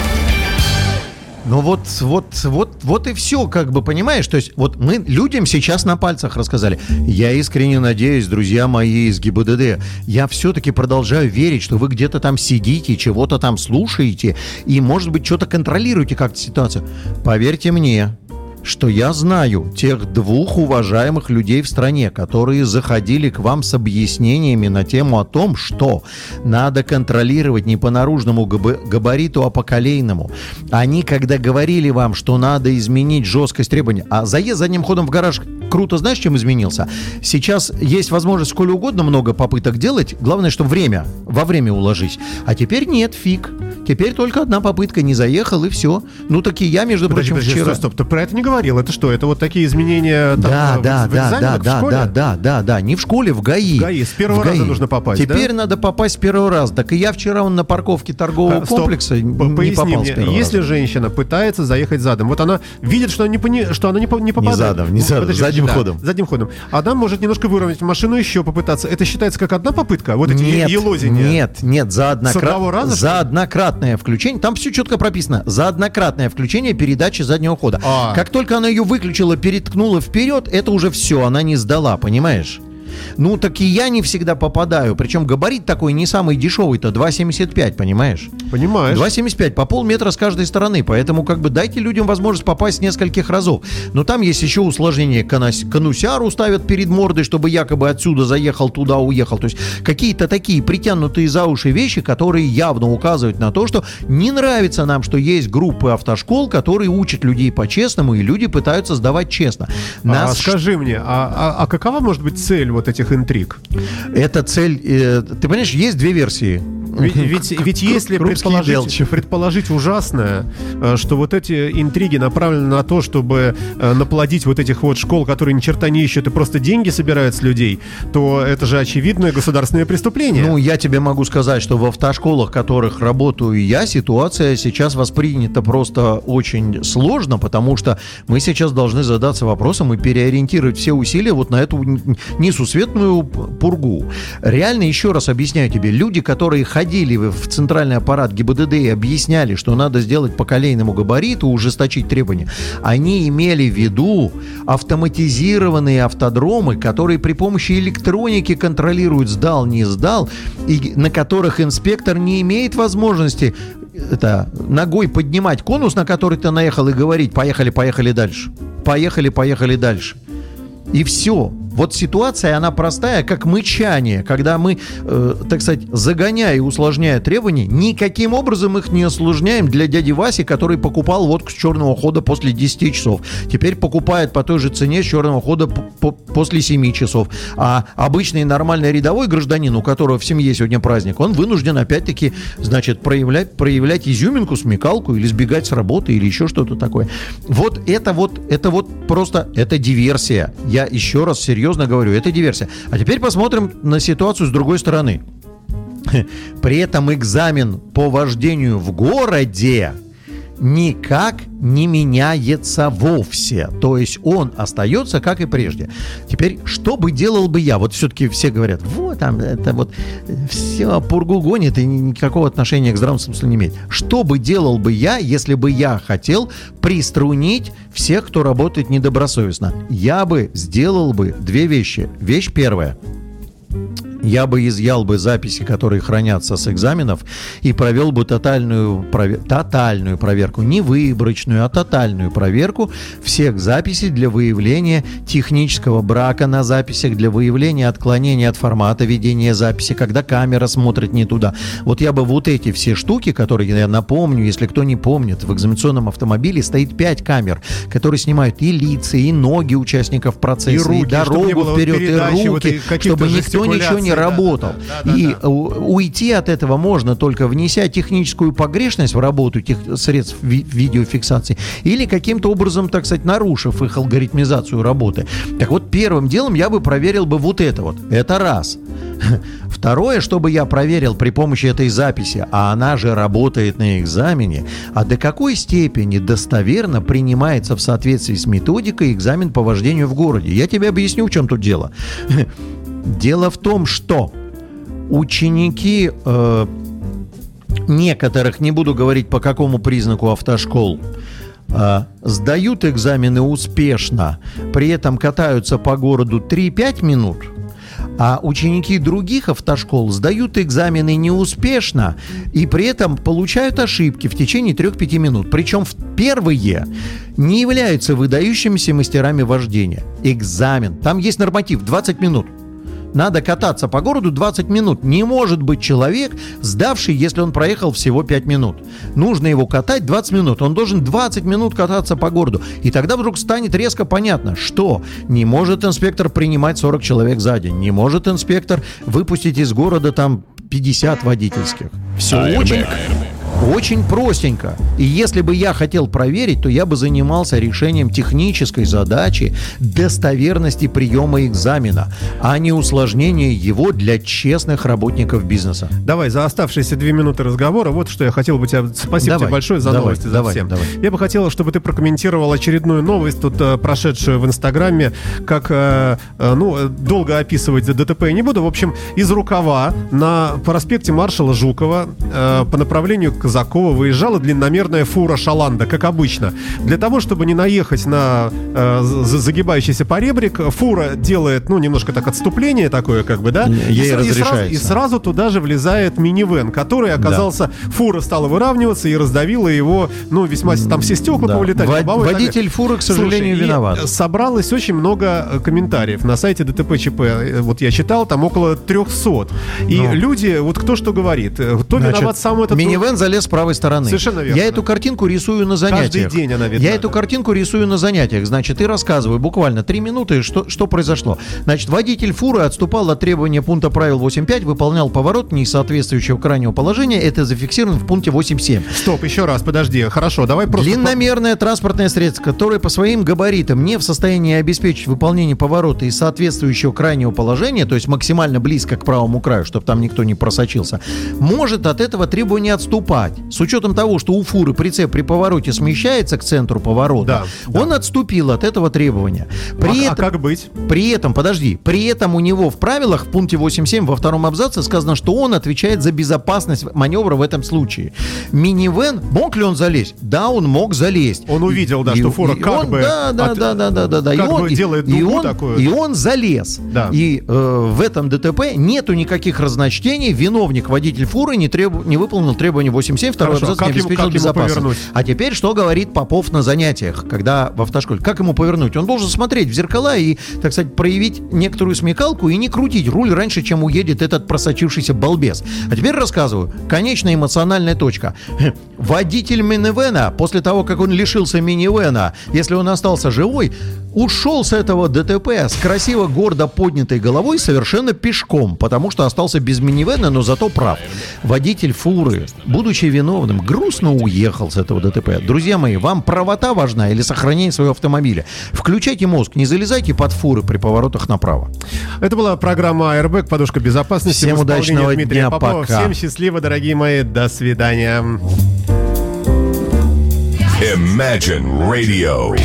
[1.45, 4.27] Ну вот, вот, вот, вот и все, как бы, понимаешь?
[4.27, 6.81] То есть вот мы людям сейчас на пальцах рассказали.
[7.07, 12.37] Я искренне надеюсь, друзья мои из ГИБДД, я все-таки продолжаю верить, что вы где-то там
[12.37, 14.35] сидите, чего-то там слушаете
[14.67, 16.85] и, может быть, что-то контролируете как-то ситуацию.
[17.25, 18.19] Поверьте мне,
[18.63, 24.69] что я знаю тех двух уважаемых людей в стране, которые заходили к вам с объяснениями
[24.69, 26.03] на тему о том, что
[26.45, 30.31] надо контролировать не по наружному габ- габариту, а по колейному.
[30.71, 35.41] Они, когда говорили вам, что надо изменить жесткость требований, а заезд задним ходом в гараж
[35.71, 36.89] круто, знаешь, чем изменился?
[37.23, 42.19] Сейчас есть возможность сколь угодно много попыток делать, главное, что время, во время уложись.
[42.47, 43.51] А теперь нет, фиг.
[43.87, 46.03] Теперь только одна попытка, не заехал и все.
[46.29, 47.75] Ну, таки я, между Подожди, прочим, подожди, вчера...
[47.75, 48.79] стоп, стоп, ты про это не говорил.
[48.79, 51.79] Это что, это вот такие изменения там, Да, в- да, в да, да, в да,
[51.79, 51.97] школе?
[51.97, 53.79] да, да, да, да, не в школе, в ГАИ.
[53.79, 54.05] В ГАИ.
[54.05, 55.35] С первого В раза нужно попасть, да?
[55.35, 56.75] Теперь надо попасть с первого раза.
[56.75, 58.81] Так и я вчера он на парковке торгового А, стоп.
[58.81, 60.69] комплекса П- не Поясни попал мне, с первого если раза.
[60.69, 64.59] женщина пытается заехать задом, вот она видит, что, не, что она не, не попадает.
[64.59, 65.99] задом, не Ну, задом, задним да, ходом.
[66.01, 66.51] Задним ходом.
[66.71, 68.89] Она может немножко выровнять машину, еще попытаться.
[68.89, 70.17] Это считается как одна попытка?
[70.17, 71.23] Вот эти Нет, елозения?
[71.31, 76.73] нет, нет, за, однокра- раза, за однократное включение, там все четко прописано, за однократное включение
[76.73, 77.81] передачи заднего хода.
[77.85, 78.15] А.
[78.15, 82.61] Как только она ее выключила, переткнула вперед, это уже все, она не сдала, понимаешь?
[83.17, 84.97] Ну, так и я не всегда попадаю.
[84.97, 88.29] Причем габарит такой не самый дешевый-то, 2,75, понимаешь?
[88.51, 88.99] Понимаешь?
[88.99, 93.63] 2,75 по полметра с каждой стороны, поэтому как бы дайте людям возможность попасть нескольких разов.
[93.93, 95.25] Но там есть еще усложнение.
[95.25, 99.39] Конусяру ставят перед мордой, чтобы якобы отсюда заехал, туда уехал.
[99.39, 104.31] То есть какие-то такие притянутые за уши вещи, которые явно указывают на то, что не
[104.33, 109.69] нравится нам, что есть группы автошкол, которые учат людей по-честному, и люди пытаются сдавать честно.
[110.05, 111.03] А Нас скажи мне, а,
[111.59, 113.59] а- а какова может быть цель вот этих интриг?
[114.15, 114.81] эта цель...
[114.85, 116.63] э, ты понимаешь, есть две версии.
[116.99, 120.47] Ведь, ведь, ведь если предположить, предположить ужасное,
[120.81, 125.25] э, что вот эти интриги направлены на то, чтобы э, наплодить вот этих вот школ,
[125.25, 127.81] которые ни черта не ищут и просто деньги собирают с людей,
[128.13, 130.45] то это же очевидное государственное преступление.
[130.47, 135.63] Ну, я тебе могу сказать, что в автошколах, в которых работаю я, ситуация сейчас воспринята
[135.63, 141.51] просто очень сложно, потому что мы сейчас должны задаться вопросом и переориентировать все усилия вот
[141.51, 141.83] на эту
[142.39, 144.05] несусветную пургу.
[144.43, 149.55] Реально, еще раз объясняю тебе, люди, которые ходили в в центральный аппарат ГИБДД и объясняли,
[149.55, 152.49] что надо сделать по колейному габариту, ужесточить требования,
[152.83, 154.33] они имели в виду
[154.67, 160.29] автоматизированные автодромы, которые при помощи электроники контролируют, сдал, не сдал,
[160.67, 163.55] и на которых инспектор не имеет возможности
[164.11, 168.51] это, ногой поднимать конус, на который ты наехал, и говорить, поехали, поехали дальше.
[168.85, 170.17] Поехали, поехали дальше.
[170.93, 171.53] И все.
[171.79, 177.69] Вот ситуация, она простая, как мычание, когда мы, э, так сказать, загоняя и усложняя требования,
[177.69, 182.51] никаким образом их не осложняем для дяди Васи, который покупал водку с черного хода после
[182.51, 183.21] 10 часов.
[183.49, 187.29] Теперь покупает по той же цене с черного хода по- после 7 часов.
[187.57, 193.03] А обычный нормальный рядовой гражданин, у которого в семье сегодня праздник, он вынужден опять-таки, значит,
[193.03, 197.09] проявлять, проявлять изюминку, смекалку или сбегать с работы или еще что-то такое.
[197.47, 200.53] Вот это вот, это вот просто, это диверсия.
[200.67, 202.69] Я еще раз серьезно говорю, это диверсия.
[202.91, 205.23] А теперь посмотрим на ситуацию с другой стороны.
[206.63, 209.93] При этом экзамен по вождению в городе
[210.61, 213.69] никак не меняется вовсе.
[213.81, 215.91] То есть он остается как и прежде.
[216.29, 217.79] Теперь, что бы делал бы я?
[217.79, 219.93] Вот все-таки все говорят, вот там, это вот
[220.51, 223.75] все пургу гонит и ни- никакого отношения к здравому смыслу не имеет.
[223.89, 226.51] Что бы делал бы я, если бы я хотел
[226.81, 229.75] приструнить всех, кто работает недобросовестно?
[229.89, 232.09] Я бы сделал бы две вещи.
[232.21, 232.97] Вещь первая–
[234.23, 237.25] я бы изъял бы записи, которые хранятся с экзаменов,
[237.63, 242.91] и провел бы тотальную, прове- тотальную проверку, не выборочную, а тотальную проверку
[243.23, 249.95] всех записей для выявления технического брака на записях, для выявления отклонения от формата ведения записи,
[249.95, 251.55] когда камера смотрит не туда.
[251.83, 255.53] Вот я бы вот эти все штуки, которые я напомню, если кто не помнит, в
[255.53, 257.61] экзаменационном автомобиле стоит 5 камер,
[257.91, 262.49] которые снимают и лица, и ноги участников процесса, И руки, не дорогу вперед, и руки,
[262.49, 264.71] вот и чтобы никто ничего не не да, да, работал.
[264.89, 265.49] да, да, и да.
[265.49, 271.57] у- уйти от этого можно только внеся техническую погрешность в работу тех средств ви- видеофиксации
[271.85, 275.27] или каким-то образом, так сказать, нарушив их алгоритмизацию работы.
[275.59, 277.97] Так вот, первым делом я бы проверил бы вот это вот.
[278.11, 278.79] Это раз.
[279.69, 285.05] Второе, чтобы я проверил при помощи этой записи, а она же работает на экзамене, а
[285.05, 290.53] до какой степени достоверно принимается в соответствии с методикой экзамен по вождению в городе.
[290.53, 291.91] Я тебе объясню, в чем тут дело.
[293.17, 294.31] Дело в том, что
[295.09, 296.67] ученики э,
[297.89, 301.01] некоторых, не буду говорить по какому признаку автошкол,
[301.69, 304.39] э, сдают экзамены успешно,
[304.73, 307.39] при этом катаются по городу 3-5 минут,
[308.19, 312.17] а ученики других автошкол сдают экзамены неуспешно
[312.53, 315.51] и при этом получают ошибки в течение 3-5 минут.
[315.51, 315.85] Причем
[316.17, 316.87] первые
[317.37, 320.03] не являются выдающимися мастерами вождения.
[320.23, 320.97] Экзамен.
[320.97, 322.47] Там есть норматив 20 минут.
[323.15, 325.03] Надо кататься по городу 20 минут.
[325.05, 328.77] Не может быть человек, сдавший, если он проехал всего 5 минут.
[329.15, 330.63] Нужно его катать 20 минут.
[330.63, 332.63] Он должен 20 минут кататься по городу.
[332.83, 337.79] И тогда вдруг станет резко понятно, что не может инспектор принимать 40 человек за день.
[337.79, 341.89] Не может инспектор выпустить из города там 50 водительских.
[342.19, 342.59] Все Airbag.
[342.59, 342.85] очень,
[343.69, 344.77] очень простенько.
[344.97, 351.45] И если бы я хотел проверить, то я бы занимался решением технической задачи достоверности приема
[351.47, 355.89] экзамена, а не усложнения его для честных работников бизнеса.
[356.05, 358.87] Давай, за оставшиеся две минуты разговора, вот что я хотел бы тебя...
[358.95, 360.69] Спасибо Давай, тебе большое за давай, новости, за давай, всем.
[360.69, 360.85] давай.
[361.03, 365.13] Я бы хотел, чтобы ты прокомментировал очередную новость, тут э, прошедшую в Инстаграме,
[365.47, 368.63] как, э, э, ну, долго описывать ДТП я не буду.
[368.63, 372.09] В общем, из рукава на проспекте маршала Жукова
[372.71, 376.53] по направлению к Казакова выезжала длинномерная фура Шаланда, как обычно.
[376.85, 382.29] Для того, чтобы не наехать на э, за- загибающийся поребрик, фура делает, ну, немножко так
[382.29, 383.65] отступление такое, как бы, да?
[383.67, 384.75] Ей и, сра- и сразу, разрешается.
[384.75, 390.45] и сразу туда же влезает минивэн, который оказался, фура стала выравниваться и раздавила его, ну,
[390.45, 391.55] весьма, там все стекла Да.
[391.55, 391.89] повылетали.
[391.89, 393.99] И так водитель фуры, к сожалению, Слушай, виноват.
[394.05, 397.21] э, собралось очень много э, комментариев на сайте ДТП ЧП.
[397.23, 399.49] Э, Вот я читал, там около 300.
[399.89, 400.15] И Ну.
[400.15, 402.79] люди, вот кто что говорит, э, кто Значит, виноват сам этот...
[402.79, 404.07] Минивэн залез с правой стороны.
[404.07, 404.59] Совершенно верно.
[404.59, 406.31] Я эту картинку рисую на занятиях.
[406.31, 406.87] день она видна.
[406.87, 408.47] Я эту картинку рисую на занятиях.
[408.47, 411.39] Значит, и рассказываю буквально три минуты, что, что произошло.
[411.65, 417.21] Значит, водитель фуры отступал от требования пункта правил 8.5, выполнял поворот, не соответствующего крайнего положения.
[417.23, 418.83] Это зафиксировано в пункте 8.7.
[418.95, 420.03] Стоп, еще раз, подожди.
[420.03, 420.91] Хорошо, давай просто...
[420.91, 426.93] Длинномерное транспортное средство, которое по своим габаритам не в состоянии обеспечить выполнение поворота и соответствующего
[426.93, 431.01] крайнего положения, то есть максимально близко к правому краю, чтобы там никто не просочился,
[431.39, 433.38] может от этого требования отступать.
[433.51, 437.93] С учетом того, что у фуры прицеп при повороте смещается к центру поворота, Да, он
[437.93, 439.47] отступил от этого требования.
[439.81, 440.69] При а, а этом, как быть?
[440.89, 444.83] при этом, подожди, при этом у него в правилах в пункте 8.7 во втором абзаце
[444.83, 448.13] сказано, что он отвечает за безопасность маневра в этом случае.
[448.53, 450.15] Минивэн, мог ли он залезть?
[450.21, 451.45] Да, он мог залезть.
[451.49, 454.21] Он увидел, да, что фура как он- бы Да, да, от- да, да, да, да,
[454.21, 454.37] да.
[454.37, 455.79] как и он, бы делает и он, такую.
[455.79, 456.79] И он залез.
[456.93, 457.09] Да.
[457.13, 460.33] И э, в этом ДТП нету никаких разночтений.
[460.33, 464.33] Виновник, водитель фуры, не, требу- не выполнил требования 8.7, второй Хорошо, абзац не обеспечил ему
[464.33, 465.01] безопасность.
[465.13, 468.21] А теперь что говорит Попов на занятиях, когда в автошколе?
[468.21, 468.97] Как ему повернуть?
[468.97, 473.33] Он должен смотреть в зеркала и, так сказать, проявить некоторую смекалку и не крутить руль
[473.33, 475.63] раньше, чем уедет этот просочившийся балбес.
[475.91, 476.73] А теперь рассказываю.
[476.89, 478.35] Конечная эмоциональная точка.
[478.99, 483.73] Водитель минивэна, после того, как он лишился минивэна, если он остался живой,
[484.23, 489.81] ушел с этого ДТП с красиво гордо поднятой головой совершенно пешком, потому что остался без
[489.81, 490.99] минивэна, но зато прав.
[491.43, 495.41] Водитель фуры, будучи виновным, грустно уехал с этого ДТП.
[495.41, 498.45] Друзья мои, вам правота важна или сохранение своего автомобиля?
[498.73, 501.71] Включайте мозг, не залезайте под фуры при поворотах направо.
[502.21, 504.45] Это была программа Airbag, подушка безопасности.
[504.45, 505.83] Всем удачного Дмитрия дня, Попова.
[505.83, 506.01] пока.
[506.01, 507.23] Всем счастливо, дорогие мои.
[507.23, 508.21] До свидания.
[510.81, 512.57] Imagine Radio.